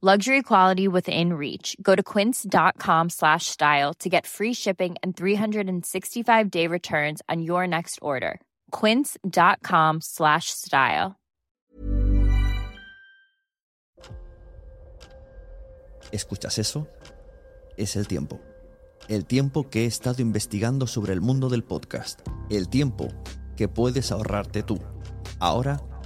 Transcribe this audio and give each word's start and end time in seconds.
Luxury 0.00 0.44
quality 0.44 0.86
within 0.86 1.32
reach. 1.32 1.76
Go 1.82 1.96
to 1.96 2.04
quince.com 2.04 3.10
slash 3.10 3.46
style 3.46 3.92
to 3.94 4.08
get 4.08 4.28
free 4.28 4.52
shipping 4.54 4.94
and 5.02 5.16
365 5.16 6.50
day 6.52 6.68
returns 6.68 7.20
on 7.28 7.42
your 7.42 7.66
next 7.66 7.98
order. 8.00 8.40
Quince.com 8.70 10.00
slash 10.00 10.50
style. 10.50 11.16
¿Escuchas 16.12 16.60
eso? 16.60 16.86
Es 17.76 17.96
el 17.96 18.06
tiempo. 18.06 18.40
El 19.08 19.26
tiempo 19.26 19.68
que 19.68 19.82
he 19.82 19.86
estado 19.86 20.22
investigando 20.22 20.86
sobre 20.86 21.12
el 21.12 21.20
mundo 21.20 21.48
del 21.48 21.64
podcast. 21.64 22.20
El 22.50 22.68
tiempo 22.68 23.08
que 23.56 23.66
puedes 23.66 24.12
ahorrarte 24.12 24.62
tú. 24.62 24.78
Ahora 25.40 25.80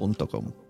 podcaster.com. 0.00 0.69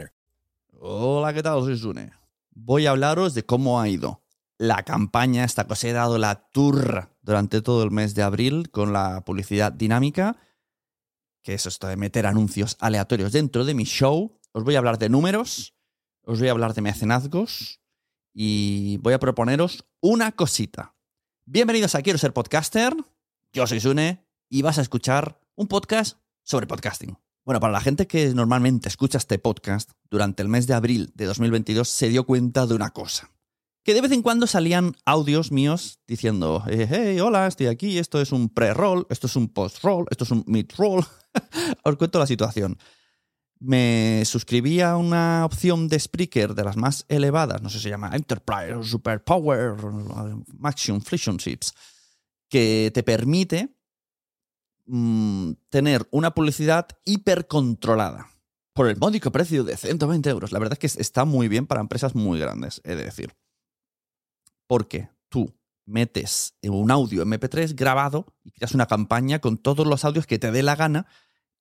Hola, 0.83 1.31
¿qué 1.31 1.43
tal? 1.43 1.61
Soy 1.61 1.77
Sune. 1.77 2.11
Voy 2.55 2.87
a 2.87 2.89
hablaros 2.89 3.35
de 3.35 3.45
cómo 3.45 3.79
ha 3.79 3.87
ido 3.87 4.23
la 4.57 4.81
campaña, 4.81 5.43
esta 5.43 5.67
os 5.69 5.83
he 5.83 5.93
dado 5.93 6.17
la 6.17 6.49
turra 6.49 7.15
durante 7.21 7.61
todo 7.61 7.83
el 7.83 7.91
mes 7.91 8.15
de 8.15 8.23
abril 8.23 8.71
con 8.71 8.91
la 8.91 9.23
publicidad 9.23 9.71
dinámica, 9.71 10.37
que 11.43 11.53
es 11.53 11.67
esto 11.67 11.85
de 11.85 11.97
meter 11.97 12.25
anuncios 12.25 12.77
aleatorios 12.79 13.31
dentro 13.31 13.63
de 13.63 13.75
mi 13.75 13.83
show. 13.83 14.39
Os 14.53 14.63
voy 14.63 14.73
a 14.73 14.79
hablar 14.79 14.97
de 14.97 15.09
números, 15.09 15.75
os 16.23 16.39
voy 16.39 16.47
a 16.47 16.51
hablar 16.51 16.73
de 16.73 16.81
mecenazgos 16.81 17.79
y 18.33 18.97
voy 19.03 19.13
a 19.13 19.19
proponeros 19.19 19.85
una 19.99 20.31
cosita. 20.31 20.95
Bienvenidos 21.45 21.93
a 21.93 22.01
Quiero 22.01 22.17
ser 22.17 22.33
podcaster. 22.33 22.95
Yo 23.53 23.67
soy 23.67 23.81
Sune 23.81 24.25
y 24.49 24.63
vas 24.63 24.79
a 24.79 24.81
escuchar 24.81 25.39
un 25.53 25.67
podcast 25.67 26.17
sobre 26.41 26.65
podcasting. 26.65 27.19
Bueno, 27.43 27.59
para 27.59 27.73
la 27.73 27.81
gente 27.81 28.05
que 28.05 28.33
normalmente 28.35 28.87
escucha 28.87 29.17
este 29.17 29.39
podcast, 29.39 29.91
durante 30.11 30.43
el 30.43 30.47
mes 30.47 30.67
de 30.67 30.75
abril 30.75 31.11
de 31.15 31.25
2022 31.25 31.89
se 31.89 32.09
dio 32.09 32.23
cuenta 32.23 32.67
de 32.67 32.75
una 32.75 32.91
cosa. 32.91 33.31
Que 33.83 33.95
de 33.95 34.01
vez 34.01 34.11
en 34.11 34.21
cuando 34.21 34.45
salían 34.45 34.95
audios 35.05 35.51
míos 35.51 35.99
diciendo, 36.05 36.63
eh, 36.69 36.87
hey, 36.87 37.19
hola, 37.19 37.47
estoy 37.47 37.65
aquí, 37.65 37.97
esto 37.97 38.21
es 38.21 38.31
un 38.31 38.49
pre-roll, 38.49 39.07
esto 39.09 39.25
es 39.25 39.35
un 39.35 39.49
post-roll, 39.49 40.05
esto 40.11 40.23
es 40.23 40.29
un 40.29 40.43
mid-roll. 40.45 41.03
Os 41.83 41.95
cuento 41.95 42.19
la 42.19 42.27
situación. 42.27 42.77
Me 43.59 44.21
suscribí 44.25 44.81
a 44.81 44.95
una 44.95 45.43
opción 45.43 45.87
de 45.87 45.99
Spreaker 45.99 46.53
de 46.53 46.63
las 46.63 46.77
más 46.77 47.05
elevadas, 47.07 47.63
no 47.63 47.69
sé 47.69 47.77
si 47.77 47.83
se 47.83 47.89
llama 47.89 48.11
Enterprise, 48.13 48.83
Superpower, 48.83 49.77
Maximum 50.59 51.01
Friction 51.01 51.37
Sheets, 51.37 51.73
que 52.49 52.91
te 52.93 53.01
permite 53.01 53.80
mm, 54.91 55.53
tener 55.69 56.07
una 56.11 56.31
publicidad 56.33 56.87
hipercontrolada 57.05 58.29
por 58.73 58.87
el 58.87 58.97
módico 58.97 59.31
precio 59.31 59.63
de 59.63 59.77
120 59.77 60.29
euros. 60.29 60.51
La 60.51 60.59
verdad 60.59 60.77
es 60.79 60.93
que 60.93 61.01
está 61.01 61.25
muy 61.25 61.47
bien 61.47 61.67
para 61.67 61.81
empresas 61.81 62.15
muy 62.15 62.39
grandes, 62.39 62.81
he 62.83 62.95
de 62.95 63.05
decir. 63.05 63.35
Porque 64.67 65.09
tú 65.29 65.53
metes 65.85 66.55
un 66.63 66.91
audio 66.91 67.25
MP3 67.25 67.75
grabado 67.75 68.33
y 68.43 68.51
creas 68.51 68.73
una 68.73 68.85
campaña 68.85 69.39
con 69.39 69.57
todos 69.57 69.87
los 69.87 70.05
audios 70.05 70.27
que 70.27 70.39
te 70.39 70.51
dé 70.51 70.63
la 70.63 70.75
gana 70.75 71.07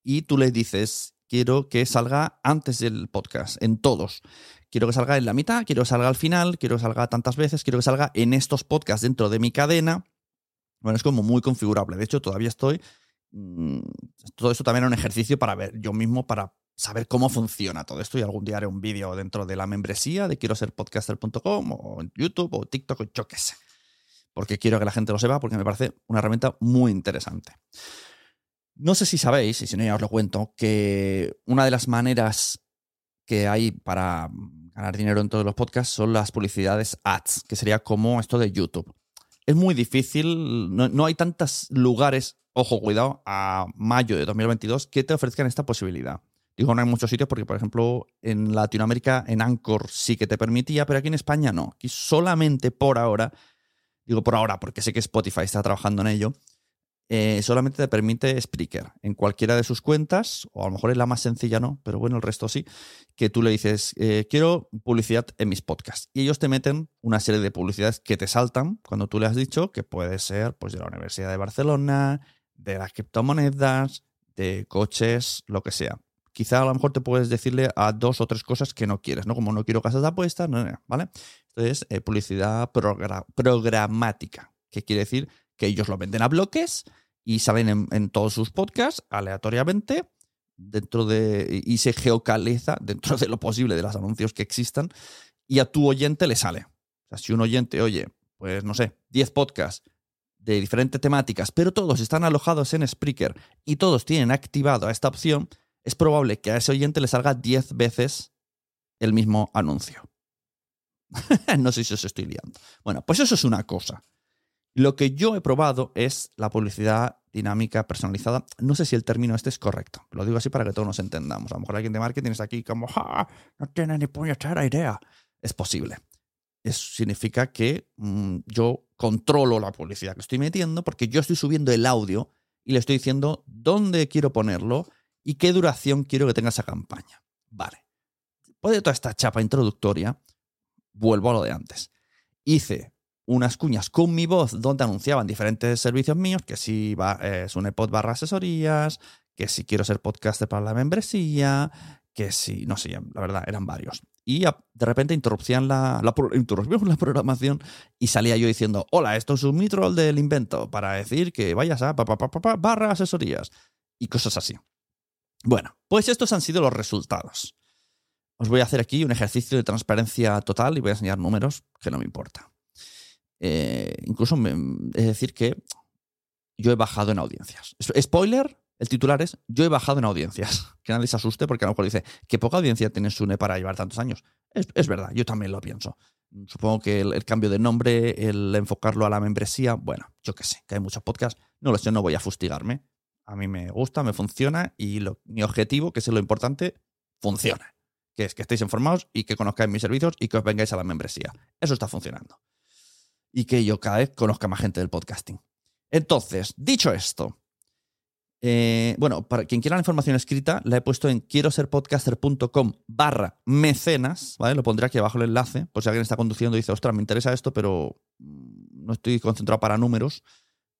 y 0.02 0.22
tú 0.22 0.38
le 0.38 0.50
dices, 0.50 1.14
quiero 1.28 1.68
que 1.68 1.86
salga 1.86 2.40
antes 2.42 2.78
del 2.78 3.08
podcast, 3.08 3.62
en 3.62 3.78
todos. 3.78 4.22
Quiero 4.70 4.86
que 4.86 4.92
salga 4.92 5.16
en 5.16 5.24
la 5.24 5.32
mitad, 5.32 5.64
quiero 5.64 5.82
que 5.82 5.88
salga 5.88 6.08
al 6.08 6.16
final, 6.16 6.58
quiero 6.58 6.76
que 6.76 6.82
salga 6.82 7.08
tantas 7.08 7.36
veces, 7.36 7.64
quiero 7.64 7.78
que 7.78 7.82
salga 7.82 8.10
en 8.14 8.34
estos 8.34 8.64
podcasts 8.64 9.02
dentro 9.02 9.28
de 9.28 9.38
mi 9.38 9.50
cadena. 9.50 10.04
Bueno, 10.80 10.96
es 10.96 11.02
como 11.02 11.22
muy 11.22 11.40
configurable. 11.40 11.96
De 11.96 12.04
hecho, 12.04 12.22
todavía 12.22 12.48
estoy. 12.48 12.80
Mm, 13.32 13.80
todo 14.34 14.50
esto 14.50 14.64
también 14.64 14.84
es 14.84 14.88
un 14.88 14.94
ejercicio 14.94 15.38
para 15.38 15.54
ver 15.54 15.78
yo 15.80 15.92
mismo, 15.92 16.26
para 16.26 16.54
saber 16.76 17.06
cómo 17.08 17.28
funciona 17.28 17.84
todo 17.84 18.00
esto. 18.00 18.18
Y 18.18 18.22
algún 18.22 18.44
día 18.44 18.56
haré 18.56 18.66
un 18.66 18.80
vídeo 18.80 19.14
dentro 19.14 19.46
de 19.46 19.56
la 19.56 19.66
membresía 19.66 20.28
de 20.28 20.38
quiero 20.38 20.54
ser 20.54 20.74
podcaster.com 20.74 21.72
o 21.72 22.00
en 22.00 22.12
YouTube 22.16 22.54
o 22.54 22.64
TikTok 22.64 23.00
o 23.00 23.04
yo 23.14 23.28
qué 23.28 23.36
sé. 23.36 23.54
Porque 24.32 24.58
quiero 24.58 24.78
que 24.78 24.84
la 24.84 24.92
gente 24.92 25.12
lo 25.12 25.18
sepa, 25.18 25.40
porque 25.40 25.56
me 25.56 25.64
parece 25.64 25.92
una 26.06 26.20
herramienta 26.20 26.56
muy 26.60 26.92
interesante. 26.92 27.52
No 28.76 28.94
sé 28.94 29.04
si 29.04 29.18
sabéis, 29.18 29.60
y 29.62 29.66
si 29.66 29.76
no 29.76 29.84
ya 29.84 29.94
os 29.94 30.00
lo 30.00 30.08
cuento, 30.08 30.54
que 30.56 31.36
una 31.44 31.64
de 31.64 31.70
las 31.70 31.88
maneras 31.88 32.60
que 33.26 33.46
hay 33.46 33.72
para 33.72 34.30
ganar 34.74 34.96
dinero 34.96 35.20
en 35.20 35.28
todos 35.28 35.44
los 35.44 35.54
podcasts 35.54 35.92
son 35.92 36.12
las 36.12 36.32
publicidades 36.32 36.98
ads, 37.04 37.44
que 37.46 37.56
sería 37.56 37.80
como 37.80 38.18
esto 38.20 38.38
de 38.38 38.52
YouTube. 38.52 38.94
Es 39.50 39.56
muy 39.56 39.74
difícil, 39.74 40.76
no, 40.76 41.06
hay 41.06 41.16
tantos 41.16 41.66
lugares, 41.70 42.38
ojo, 42.52 42.80
cuidado, 42.80 43.20
a 43.26 43.66
mayo 43.74 44.16
de 44.16 44.24
2022 44.24 44.86
que 44.86 45.02
te 45.02 45.12
ofrezcan 45.12 45.48
esta 45.48 45.66
posibilidad. 45.66 46.20
Digo, 46.56 46.72
no 46.72 46.80
hay 46.80 46.86
muchos 46.86 47.10
sitios 47.10 47.28
porque, 47.28 47.44
por 47.44 47.56
ejemplo, 47.56 48.06
en 48.22 48.54
Latinoamérica, 48.54 49.24
en 49.26 49.42
Anchor 49.42 49.90
sí 49.90 50.16
que 50.16 50.28
te 50.28 50.38
permitía, 50.38 50.86
pero 50.86 51.00
aquí 51.00 51.08
en 51.08 51.14
España 51.14 51.50
no. 51.50 51.72
Aquí 51.74 51.88
solamente 51.88 52.70
por 52.70 52.96
ahora, 52.96 53.32
digo 54.04 54.22
por 54.22 54.36
ahora 54.36 54.60
porque 54.60 54.82
sé 54.82 54.92
que 54.92 55.00
Spotify 55.00 55.40
está 55.40 55.64
trabajando 55.64 56.02
en 56.02 56.06
ello, 56.06 56.32
eh, 57.12 57.42
solamente 57.42 57.76
te 57.76 57.88
permite 57.88 58.40
Spreaker 58.40 58.92
en 59.02 59.14
cualquiera 59.14 59.56
de 59.56 59.64
sus 59.64 59.82
cuentas, 59.82 60.46
o 60.52 60.62
a 60.62 60.66
lo 60.66 60.70
mejor 60.70 60.92
es 60.92 60.96
la 60.96 61.06
más 61.06 61.20
sencilla, 61.20 61.58
no, 61.58 61.80
pero 61.82 61.98
bueno, 61.98 62.14
el 62.14 62.22
resto 62.22 62.48
sí, 62.48 62.64
que 63.16 63.28
tú 63.28 63.42
le 63.42 63.50
dices, 63.50 63.94
eh, 63.96 64.28
quiero 64.30 64.70
publicidad 64.84 65.26
en 65.36 65.48
mis 65.48 65.60
podcasts. 65.60 66.08
Y 66.14 66.22
ellos 66.22 66.38
te 66.38 66.46
meten 66.46 66.88
una 67.00 67.18
serie 67.18 67.40
de 67.40 67.50
publicidades 67.50 67.98
que 67.98 68.16
te 68.16 68.28
saltan 68.28 68.78
cuando 68.88 69.08
tú 69.08 69.18
le 69.18 69.26
has 69.26 69.34
dicho 69.34 69.72
que 69.72 69.82
puede 69.82 70.20
ser 70.20 70.56
pues, 70.56 70.72
de 70.72 70.78
la 70.78 70.86
Universidad 70.86 71.30
de 71.30 71.36
Barcelona, 71.36 72.20
de 72.54 72.78
las 72.78 72.92
criptomonedas, 72.92 74.04
de 74.36 74.66
coches, 74.68 75.42
lo 75.48 75.62
que 75.62 75.72
sea. 75.72 75.98
Quizá 76.32 76.62
a 76.62 76.64
lo 76.64 76.72
mejor 76.72 76.92
te 76.92 77.00
puedes 77.00 77.28
decirle 77.28 77.70
a 77.74 77.90
dos 77.90 78.20
o 78.20 78.26
tres 78.28 78.44
cosas 78.44 78.72
que 78.72 78.86
no 78.86 79.02
quieres, 79.02 79.26
¿no? 79.26 79.34
Como 79.34 79.52
no 79.52 79.64
quiero 79.64 79.82
casas 79.82 80.02
de 80.02 80.08
apuestas, 80.08 80.48
no, 80.48 80.64
no, 80.64 80.80
¿vale? 80.86 81.08
Entonces, 81.48 81.86
eh, 81.90 82.00
publicidad 82.00 82.70
progra- 82.72 83.26
programática, 83.34 84.52
que 84.70 84.84
quiere 84.84 85.00
decir 85.00 85.28
que 85.60 85.66
ellos 85.66 85.88
lo 85.88 85.98
venden 85.98 86.22
a 86.22 86.28
bloques 86.28 86.84
y 87.22 87.40
salen 87.40 87.86
en, 87.90 88.08
todos 88.08 88.32
sus 88.32 88.50
podcasts 88.50 89.04
aleatoriamente 89.10 90.10
dentro 90.56 91.04
de 91.04 91.60
y 91.62 91.76
se 91.76 91.92
geocaliza 91.92 92.78
dentro 92.80 93.18
de 93.18 93.28
lo 93.28 93.38
posible 93.38 93.76
de 93.76 93.82
los 93.82 93.94
anuncios 93.94 94.32
que 94.32 94.42
existan 94.42 94.88
y 95.46 95.58
a 95.58 95.66
tu 95.66 95.86
oyente 95.86 96.26
le 96.26 96.34
sale. 96.34 96.60
O 96.64 97.08
sea, 97.10 97.18
si 97.18 97.34
un 97.34 97.42
oyente 97.42 97.82
oye, 97.82 98.08
pues 98.38 98.64
no 98.64 98.72
sé, 98.72 98.96
10 99.10 99.32
podcasts 99.32 99.82
de 100.38 100.58
diferentes 100.58 100.98
temáticas, 100.98 101.52
pero 101.52 101.74
todos 101.74 102.00
están 102.00 102.24
alojados 102.24 102.72
en 102.72 102.88
Spreaker 102.88 103.38
y 103.66 103.76
todos 103.76 104.06
tienen 104.06 104.30
activado 104.30 104.88
esta 104.88 105.08
opción, 105.08 105.50
es 105.84 105.94
probable 105.94 106.40
que 106.40 106.52
a 106.52 106.56
ese 106.56 106.72
oyente 106.72 107.02
le 107.02 107.08
salga 107.08 107.34
10 107.34 107.74
veces 107.74 108.32
el 108.98 109.12
mismo 109.12 109.50
anuncio. 109.52 110.08
no 111.58 111.70
sé 111.70 111.84
si 111.84 111.92
os 111.92 112.04
estoy 112.04 112.24
liando. 112.24 112.58
Bueno, 112.82 113.04
pues 113.04 113.20
eso 113.20 113.34
es 113.34 113.44
una 113.44 113.66
cosa. 113.66 114.02
Lo 114.74 114.96
que 114.96 115.12
yo 115.12 115.34
he 115.34 115.40
probado 115.40 115.92
es 115.94 116.32
la 116.36 116.50
publicidad 116.50 117.16
dinámica 117.32 117.86
personalizada. 117.86 118.46
No 118.58 118.74
sé 118.74 118.84
si 118.84 118.96
el 118.96 119.04
término 119.04 119.34
este 119.34 119.48
es 119.48 119.58
correcto. 119.58 120.06
Lo 120.10 120.24
digo 120.24 120.36
así 120.36 120.48
para 120.48 120.64
que 120.64 120.72
todos 120.72 120.86
nos 120.86 120.98
entendamos. 120.98 121.50
A 121.52 121.56
lo 121.56 121.60
mejor 121.60 121.76
alguien 121.76 121.92
de 121.92 122.00
marketing 122.00 122.30
está 122.30 122.44
aquí 122.44 122.62
como, 122.62 122.86
"Ja, 122.86 123.28
no 123.58 123.66
tiene 123.68 123.98
ni 123.98 124.06
puñetera 124.06 124.64
idea. 124.64 124.98
Es 125.42 125.52
posible. 125.52 125.96
Eso 126.62 126.94
significa 126.94 127.50
que 127.52 127.88
mm, 127.96 128.38
yo 128.46 128.84
controlo 128.96 129.58
la 129.60 129.72
publicidad 129.72 130.14
que 130.14 130.20
estoy 130.20 130.38
metiendo 130.38 130.84
porque 130.84 131.08
yo 131.08 131.20
estoy 131.20 131.36
subiendo 131.36 131.72
el 131.72 131.86
audio 131.86 132.30
y 132.64 132.72
le 132.72 132.78
estoy 132.78 132.96
diciendo 132.96 133.44
dónde 133.46 134.08
quiero 134.08 134.32
ponerlo 134.32 134.86
y 135.24 135.34
qué 135.34 135.52
duración 135.52 136.04
quiero 136.04 136.26
que 136.26 136.34
tenga 136.34 136.50
esa 136.50 136.62
campaña. 136.62 137.22
Vale. 137.48 137.86
Después 138.46 138.74
de 138.74 138.82
toda 138.82 138.92
esta 138.92 139.14
chapa 139.14 139.40
introductoria, 139.40 140.20
vuelvo 140.92 141.30
a 141.30 141.32
lo 141.32 141.42
de 141.42 141.52
antes. 141.52 141.90
Hice 142.44 142.92
unas 143.30 143.56
cuñas 143.56 143.90
con 143.90 144.12
mi 144.12 144.26
voz 144.26 144.60
donde 144.60 144.82
anunciaban 144.82 145.24
diferentes 145.24 145.80
servicios 145.80 146.16
míos, 146.16 146.42
que 146.44 146.56
si 146.56 146.96
va, 146.96 147.16
eh, 147.22 147.44
es 147.46 147.54
un 147.54 147.64
iPod 147.64 147.88
barra 147.88 148.12
asesorías, 148.12 148.98
que 149.36 149.46
si 149.46 149.64
quiero 149.64 149.84
ser 149.84 150.00
podcaster 150.00 150.48
para 150.48 150.64
la 150.64 150.74
membresía, 150.74 151.70
que 152.12 152.32
si, 152.32 152.66
no 152.66 152.76
sé, 152.76 152.88
la 152.90 153.20
verdad, 153.20 153.44
eran 153.46 153.66
varios. 153.66 154.02
Y 154.24 154.40
de 154.40 154.86
repente 154.86 155.14
interrumpían 155.14 155.68
la, 155.68 156.02
interrumpían 156.34 156.88
la 156.88 156.96
programación 156.96 157.62
y 158.00 158.08
salía 158.08 158.36
yo 158.36 158.48
diciendo, 158.48 158.84
hola, 158.90 159.16
esto 159.16 159.34
es 159.34 159.44
un 159.44 159.56
mitrol 159.56 159.94
del 159.94 160.18
invento, 160.18 160.68
para 160.68 160.94
decir 160.94 161.32
que 161.32 161.54
vayas 161.54 161.82
a 161.82 161.94
pa, 161.94 162.04
barra 162.58 162.90
asesorías 162.90 163.52
y 164.00 164.08
cosas 164.08 164.36
así. 164.38 164.56
Bueno, 165.44 165.78
pues 165.86 166.08
estos 166.08 166.32
han 166.32 166.40
sido 166.40 166.60
los 166.60 166.72
resultados. 166.72 167.56
Os 168.38 168.48
voy 168.48 168.58
a 168.58 168.64
hacer 168.64 168.80
aquí 168.80 169.04
un 169.04 169.12
ejercicio 169.12 169.56
de 169.56 169.62
transparencia 169.62 170.40
total 170.40 170.76
y 170.76 170.80
voy 170.80 170.88
a 170.88 170.94
enseñar 170.94 171.18
números 171.18 171.62
que 171.80 171.92
no 171.92 171.98
me 171.98 172.04
importa. 172.04 172.50
Eh, 173.40 173.94
incluso 174.04 174.36
me- 174.36 174.54
es 174.94 175.06
decir 175.06 175.32
que 175.34 175.56
yo 176.58 176.70
he 176.72 176.76
bajado 176.76 177.10
en 177.12 177.18
audiencias. 177.18 177.74
Spoiler, 178.00 178.60
el 178.78 178.88
titular 178.88 179.20
es 179.22 179.38
yo 179.48 179.64
he 179.64 179.68
bajado 179.68 179.98
en 179.98 180.04
audiencias. 180.04 180.66
Que 180.82 180.92
nadie 180.94 181.06
se 181.06 181.16
asuste 181.16 181.46
porque 181.46 181.64
a 181.64 181.68
lo 181.68 181.72
mejor 181.72 181.84
dice, 181.84 182.02
qué 182.26 182.38
poca 182.38 182.56
audiencia 182.56 182.90
tiene 182.90 183.10
Sune 183.10 183.38
para 183.38 183.56
llevar 183.58 183.76
tantos 183.76 183.98
años. 183.98 184.24
Es, 184.52 184.88
verdad, 184.88 185.10
yo 185.14 185.24
también 185.24 185.52
lo 185.52 185.60
pienso. 185.60 185.96
Supongo 186.46 186.80
que 186.80 187.00
el, 187.02 187.12
el 187.12 187.24
cambio 187.24 187.48
de 187.50 187.58
nombre, 187.58 188.28
el 188.28 188.54
enfocarlo 188.56 189.04
a 189.06 189.10
la 189.10 189.20
membresía, 189.20 189.74
bueno, 189.74 190.06
yo 190.24 190.34
qué 190.34 190.42
sé, 190.42 190.62
que 190.66 190.74
hay 190.76 190.80
muchos 190.80 191.02
podcasts, 191.02 191.40
no 191.60 191.70
lo 191.70 191.78
sé, 191.78 191.92
no 191.92 192.02
voy 192.02 192.14
a 192.14 192.20
fustigarme. 192.20 192.82
A 193.26 193.36
mí 193.36 193.46
me 193.46 193.70
gusta, 193.70 194.02
me 194.02 194.12
funciona 194.12 194.74
y 194.76 195.00
lo- 195.00 195.20
mi 195.24 195.42
objetivo, 195.42 195.92
que 195.92 196.00
es 196.00 196.08
lo 196.08 196.18
importante, 196.18 196.74
funciona. 197.20 197.74
Que 198.16 198.24
es 198.24 198.34
que 198.34 198.42
estéis 198.42 198.62
informados 198.62 199.08
y 199.12 199.24
que 199.24 199.36
conozcáis 199.36 199.70
mis 199.70 199.82
servicios 199.82 200.14
y 200.18 200.28
que 200.28 200.38
os 200.38 200.42
vengáis 200.44 200.72
a 200.72 200.76
la 200.76 200.84
membresía. 200.84 201.32
Eso 201.60 201.74
está 201.74 201.86
funcionando. 201.88 202.40
Y 203.32 203.44
que 203.44 203.64
yo 203.64 203.80
cada 203.80 203.98
vez 203.98 204.10
conozca 204.10 204.48
más 204.48 204.60
gente 204.60 204.80
del 204.80 204.90
podcasting. 204.90 205.40
Entonces, 205.90 206.54
dicho 206.56 206.92
esto, 206.92 207.40
eh, 208.42 208.94
bueno, 208.98 209.28
para 209.28 209.44
quien 209.44 209.60
quiera 209.60 209.76
la 209.76 209.80
información 209.80 210.16
escrita, 210.16 210.62
la 210.64 210.78
he 210.78 210.80
puesto 210.80 211.08
en 211.08 211.20
quiero 211.20 211.50
ser 211.50 211.68
podcaster.com 211.68 212.72
barra 212.86 213.38
mecenas, 213.44 214.36
¿vale? 214.38 214.54
Lo 214.54 214.62
pondré 214.62 214.86
aquí 214.86 214.98
abajo 214.98 215.18
el 215.18 215.24
enlace, 215.24 215.66
por 215.66 215.82
si 215.82 215.90
alguien 215.90 216.02
está 216.02 216.16
conduciendo 216.16 216.56
y 216.56 216.60
dice, 216.60 216.72
ostras, 216.72 216.94
me 216.94 217.02
interesa 217.02 217.32
esto, 217.32 217.52
pero 217.52 218.00
mm, 218.18 218.86
no 218.86 218.92
estoy 218.94 219.20
concentrado 219.20 219.60
para 219.60 219.76
números, 219.76 220.24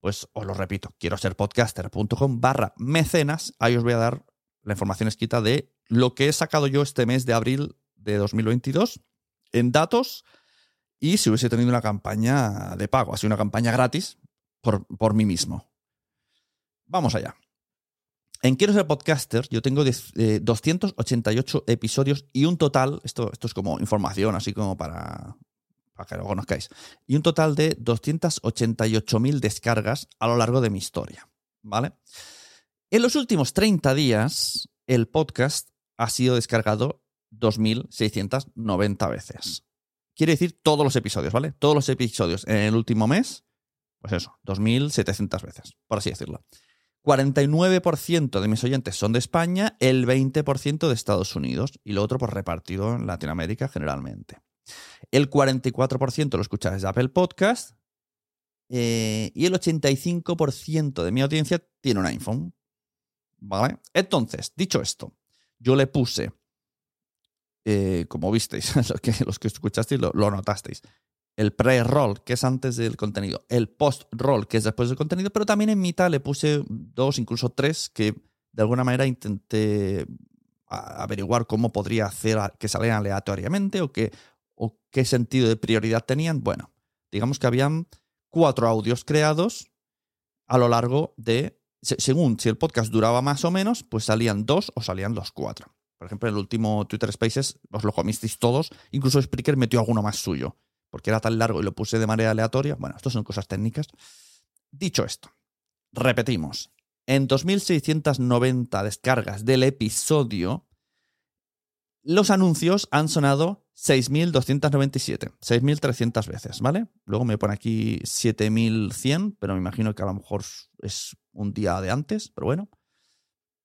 pues 0.01 0.27
os 0.33 0.47
lo 0.47 0.55
repito, 0.55 0.95
quiero 0.99 1.19
ser 1.19 1.37
podcaster.com 1.37 2.41
barra 2.41 2.73
mecenas, 2.79 3.53
ahí 3.59 3.77
os 3.77 3.85
voy 3.85 3.93
a 3.93 3.99
dar 3.99 4.25
la 4.63 4.73
información 4.73 5.09
escrita 5.09 5.43
de 5.43 5.71
lo 5.89 6.15
que 6.15 6.29
he 6.29 6.33
sacado 6.33 6.67
yo 6.67 6.81
este 6.81 7.05
mes 7.05 7.27
de 7.27 7.35
abril 7.35 7.77
de 7.95 8.17
2022 8.17 9.01
en 9.53 9.73
datos 9.73 10.25
y 11.01 11.17
si 11.17 11.31
hubiese 11.31 11.49
tenido 11.49 11.69
una 11.71 11.81
campaña 11.83 12.77
de 12.77 12.87
pago, 12.87 13.15
así 13.15 13.27
una 13.27 13.37
campaña 13.37 13.73
gratis 13.73 14.19
por, 14.61 14.87
por 14.87 15.15
mí 15.15 15.25
mismo. 15.25 15.67
Vamos 16.87 17.15
allá. 17.15 17.35
En 18.43 18.57
Quiero 18.57 18.73
ser 18.73 18.87
podcaster, 18.87 19.47
yo 19.51 19.61
tengo 19.63 19.85
diez- 19.85 20.13
eh, 20.17 20.41
288 20.43 21.65
episodios 21.67 22.27
y 22.33 22.45
un 22.47 22.57
total, 22.57 23.01
esto, 23.05 23.31
esto 23.33 23.47
es 23.47 23.55
como 23.55 23.79
información, 23.81 24.35
así 24.35 24.53
como 24.55 24.77
para, 24.77 25.37
para 25.95 26.07
que 26.07 26.17
lo 26.17 26.25
conozcáis, 26.25 26.69
y 27.07 27.17
un 27.17 27.23
total 27.23 27.55
de 27.55 27.77
288.000 27.77 29.41
descargas 29.41 30.09
a 30.19 30.27
lo 30.27 30.37
largo 30.37 30.61
de 30.61 30.71
mi 30.71 30.79
historia. 30.79 31.29
¿Vale? 31.63 31.93
En 32.91 33.03
los 33.03 33.15
últimos 33.15 33.53
30 33.53 33.95
días, 33.95 34.69
el 34.87 35.07
podcast 35.07 35.69
ha 35.99 36.09
sido 36.09 36.35
descargado 36.35 37.03
2.690 37.31 39.11
veces. 39.11 39.65
Quiere 40.21 40.35
decir 40.35 40.61
todos 40.63 40.85
los 40.85 40.95
episodios, 40.97 41.33
¿vale? 41.33 41.53
Todos 41.53 41.75
los 41.75 41.89
episodios 41.89 42.47
en 42.47 42.57
el 42.57 42.75
último 42.75 43.07
mes, 43.07 43.47
pues 44.01 44.13
eso, 44.13 44.39
2.700 44.45 45.43
veces, 45.43 45.73
por 45.87 45.97
así 45.97 46.11
decirlo. 46.11 46.45
49% 47.03 48.39
de 48.39 48.49
mis 48.49 48.63
oyentes 48.63 48.97
son 48.97 49.15
de 49.15 49.19
España, 49.19 49.79
el 49.81 50.07
20% 50.07 50.89
de 50.89 50.93
Estados 50.93 51.37
Unidos 51.37 51.81
y 51.85 51.95
lo 51.95 52.03
otro 52.03 52.19
pues 52.19 52.31
repartido 52.35 52.97
en 52.97 53.07
Latinoamérica 53.07 53.69
generalmente. 53.69 54.37
El 55.11 55.31
44% 55.31 56.35
lo 56.35 56.43
escucha 56.43 56.71
desde 56.71 56.89
Apple 56.89 57.09
Podcast 57.09 57.79
eh, 58.69 59.33
y 59.35 59.47
el 59.47 59.55
85% 59.55 61.03
de 61.03 61.13
mi 61.13 61.23
audiencia 61.23 61.67
tiene 61.81 62.01
un 62.01 62.05
iPhone. 62.05 62.55
¿Vale? 63.39 63.79
Entonces, 63.95 64.53
dicho 64.55 64.83
esto, 64.83 65.17
yo 65.59 65.77
le 65.77 65.87
puse, 65.87 66.31
eh, 67.65 68.07
como 68.09 68.31
visteis, 68.31 68.75
los 68.91 69.01
que, 69.01 69.13
los 69.25 69.39
que 69.39 69.49
escuchasteis 69.49 70.01
lo, 70.01 70.13
notasteis, 70.13 70.83
el 71.37 71.53
pre-roll, 71.53 72.23
que 72.25 72.35
es 72.35 72.45
antes 72.45 72.77
del 72.77 72.97
contenido, 72.97 73.45
el 73.49 73.69
post-roll, 73.69 74.47
que 74.49 74.57
es 74.59 74.65
después 74.65 74.89
del 74.89 74.99
contenido, 74.99 75.31
pero 75.31 75.47
también 75.47 75.71
en 75.71 75.81
mitad 75.81 76.11
le 76.11 76.21
puse 76.21 76.63
dos, 76.69 77.19
incluso 77.19 77.51
tres, 77.51 77.89
que 77.89 78.15
de 78.53 78.63
alguna 78.63 78.85
manera 78.85 79.07
intenté 79.07 80.07
averiguar 80.67 81.47
cómo 81.47 81.73
podría 81.73 82.07
hacer 82.07 82.39
que 82.59 82.69
salieran 82.69 82.99
aleatoriamente 82.99 83.81
o 83.81 83.91
qué, 83.93 84.13
o 84.55 84.79
qué 84.91 85.05
sentido 85.05 85.49
de 85.49 85.57
prioridad 85.57 86.05
tenían. 86.05 86.43
Bueno, 86.43 86.71
digamos 87.11 87.39
que 87.39 87.47
habían 87.47 87.89
cuatro 88.29 88.69
audios 88.69 89.05
creados 89.05 89.71
a 90.47 90.59
lo 90.59 90.69
largo 90.69 91.15
de, 91.17 91.61
se- 91.83 92.01
según 92.01 92.39
si 92.39 92.49
el 92.49 92.57
podcast 92.59 92.93
duraba 92.93 93.23
más 93.23 93.45
o 93.45 93.51
menos, 93.51 93.83
pues 93.83 94.05
salían 94.05 94.47
dos 94.47 94.71
o 94.75 94.83
salían 94.83 95.15
los 95.15 95.33
cuatro. 95.33 95.75
Por 96.01 96.07
ejemplo, 96.07 96.31
en 96.31 96.35
el 96.35 96.41
último 96.41 96.87
Twitter 96.87 97.13
Spaces 97.13 97.61
os 97.71 97.85
lo 97.85 97.93
comisteis 97.93 98.39
todos, 98.39 98.71
incluso 98.91 99.21
Spreaker 99.21 99.59
metió 99.59 99.81
alguno 99.81 100.01
más 100.01 100.17
suyo, 100.17 100.57
porque 100.89 101.11
era 101.11 101.21
tan 101.21 101.39
largo 101.39 101.61
y 101.61 101.63
lo 101.63 101.75
puse 101.75 101.99
de 101.99 102.07
manera 102.07 102.31
aleatoria. 102.31 102.75
Bueno, 102.77 102.97
esto 102.97 103.11
son 103.11 103.23
cosas 103.23 103.47
técnicas. 103.47 103.87
Dicho 104.71 105.05
esto, 105.05 105.29
repetimos, 105.93 106.73
en 107.05 107.27
2690 107.27 108.83
descargas 108.83 109.45
del 109.45 109.63
episodio, 109.63 110.67
los 112.03 112.31
anuncios 112.31 112.89
han 112.91 113.09
sonado 113.09 113.67
6.297, 113.77 115.35
6.300 115.39 116.27
veces, 116.27 116.61
¿vale? 116.63 116.87
Luego 117.05 117.27
me 117.27 117.37
pone 117.37 117.53
aquí 117.53 117.99
7.100, 118.05 119.37
pero 119.39 119.53
me 119.53 119.61
imagino 119.61 119.95
que 119.95 120.03
a 120.03 120.07
lo 120.07 120.15
mejor 120.15 120.45
es 120.79 121.15
un 121.33 121.53
día 121.53 121.79
de 121.83 121.91
antes, 121.91 122.31
pero 122.31 122.47
bueno. 122.47 122.71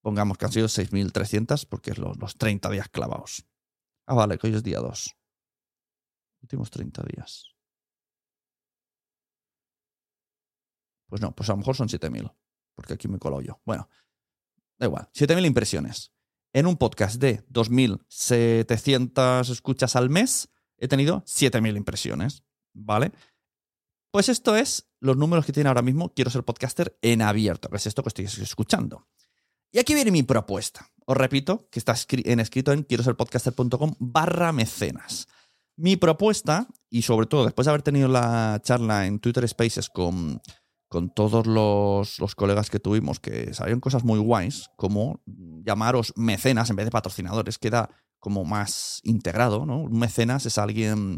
Pongamos 0.05 0.37
que 0.37 0.45
han 0.45 0.51
sido 0.51 0.67
6.300 0.67 1.67
porque 1.67 1.89
es 1.89 1.97
los, 1.97 2.15
los 2.19 2.37
30 2.37 2.69
días 2.69 2.89
clavados. 2.89 3.47
Ah, 4.05 4.13
vale, 4.13 4.37
que 4.37 4.45
hoy 4.45 4.53
es 4.53 4.61
día 4.61 4.77
2. 4.77 5.17
Últimos 6.43 6.69
30 6.69 7.01
días. 7.11 7.55
Pues 11.07 11.23
no, 11.23 11.35
pues 11.35 11.49
a 11.49 11.53
lo 11.53 11.57
mejor 11.57 11.75
son 11.75 11.87
7.000, 11.87 12.31
porque 12.75 12.93
aquí 12.93 13.07
me 13.07 13.17
colo 13.17 13.41
yo. 13.41 13.59
Bueno, 13.65 13.89
da 14.77 14.85
igual, 14.85 15.09
7.000 15.11 15.43
impresiones. 15.43 16.13
En 16.53 16.67
un 16.67 16.77
podcast 16.77 17.19
de 17.19 17.43
2.700 17.47 19.49
escuchas 19.49 19.95
al 19.95 20.11
mes, 20.11 20.49
he 20.77 20.87
tenido 20.87 21.23
7.000 21.23 21.77
impresiones, 21.77 22.43
¿vale? 22.75 23.11
Pues 24.11 24.29
esto 24.29 24.55
es 24.55 24.87
los 24.99 25.17
números 25.17 25.47
que 25.47 25.51
tiene 25.51 25.69
ahora 25.69 25.81
mismo 25.81 26.13
Quiero 26.13 26.29
ser 26.29 26.43
podcaster 26.43 26.95
en 27.01 27.23
abierto, 27.23 27.71
que 27.71 27.77
es 27.77 27.87
esto 27.87 28.03
que 28.03 28.09
estoy 28.09 28.25
escuchando. 28.25 29.07
Y 29.75 29.79
aquí 29.79 29.93
viene 29.93 30.09
mi 30.09 30.23
propuesta. 30.23 30.89
Os 31.05 31.17
repito 31.17 31.67
que 31.69 31.79
está 31.79 31.93
en 32.09 32.39
escrito 32.39 32.71
en 32.71 32.83
quiero 32.83 33.03
ser 33.03 33.17
podcaster.com 33.17 33.95
barra 33.99 34.53
mecenas. 34.53 35.27
Mi 35.75 35.97
propuesta, 35.97 36.69
y 36.89 37.01
sobre 37.01 37.27
todo 37.27 37.43
después 37.43 37.65
de 37.65 37.71
haber 37.71 37.81
tenido 37.81 38.07
la 38.07 38.61
charla 38.63 39.05
en 39.05 39.19
Twitter 39.19 39.45
Spaces 39.45 39.89
con, 39.89 40.41
con 40.87 41.09
todos 41.13 41.45
los, 41.45 42.19
los 42.19 42.35
colegas 42.35 42.69
que 42.69 42.79
tuvimos, 42.79 43.19
que 43.19 43.53
salieron 43.53 43.81
cosas 43.81 44.05
muy 44.05 44.17
guays, 44.17 44.69
como 44.77 45.19
llamaros 45.25 46.13
mecenas 46.15 46.69
en 46.69 46.77
vez 46.77 46.85
de 46.85 46.91
patrocinadores, 46.91 47.57
queda 47.57 47.89
como 48.19 48.45
más 48.45 49.01
integrado, 49.03 49.65
¿no? 49.65 49.79
Un 49.81 49.99
mecenas 49.99 50.45
es 50.45 50.57
alguien 50.57 51.17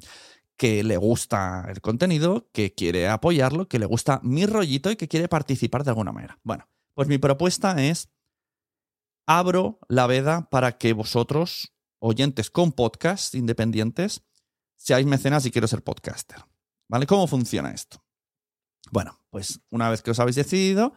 que 0.57 0.83
le 0.83 0.97
gusta 0.97 1.67
el 1.69 1.79
contenido, 1.81 2.49
que 2.51 2.73
quiere 2.73 3.07
apoyarlo, 3.07 3.67
que 3.67 3.77
le 3.77 3.85
gusta 3.85 4.19
mi 4.23 4.47
rollito 4.47 4.89
y 4.89 4.95
que 4.95 5.07
quiere 5.07 5.27
participar 5.27 5.83
de 5.83 5.91
alguna 5.91 6.11
manera. 6.11 6.39
Bueno, 6.41 6.67
pues 6.95 7.07
mi 7.07 7.19
propuesta 7.19 7.75
es 7.83 8.09
abro 9.27 9.79
la 9.89 10.07
veda 10.07 10.49
para 10.49 10.77
que 10.77 10.93
vosotros, 10.93 11.73
oyentes 11.99 12.49
con 12.49 12.71
podcast 12.71 13.35
independientes, 13.35 14.23
seáis 14.75 15.05
mecenas 15.05 15.45
y 15.45 15.51
quiero 15.51 15.67
ser 15.67 15.83
podcaster. 15.83 16.37
¿Vale? 16.87 17.05
¿Cómo 17.05 17.27
funciona 17.27 17.71
esto? 17.71 18.03
Bueno, 18.91 19.19
pues 19.29 19.59
una 19.69 19.89
vez 19.89 20.01
que 20.01 20.11
os 20.11 20.19
habéis 20.19 20.37
decidido, 20.37 20.93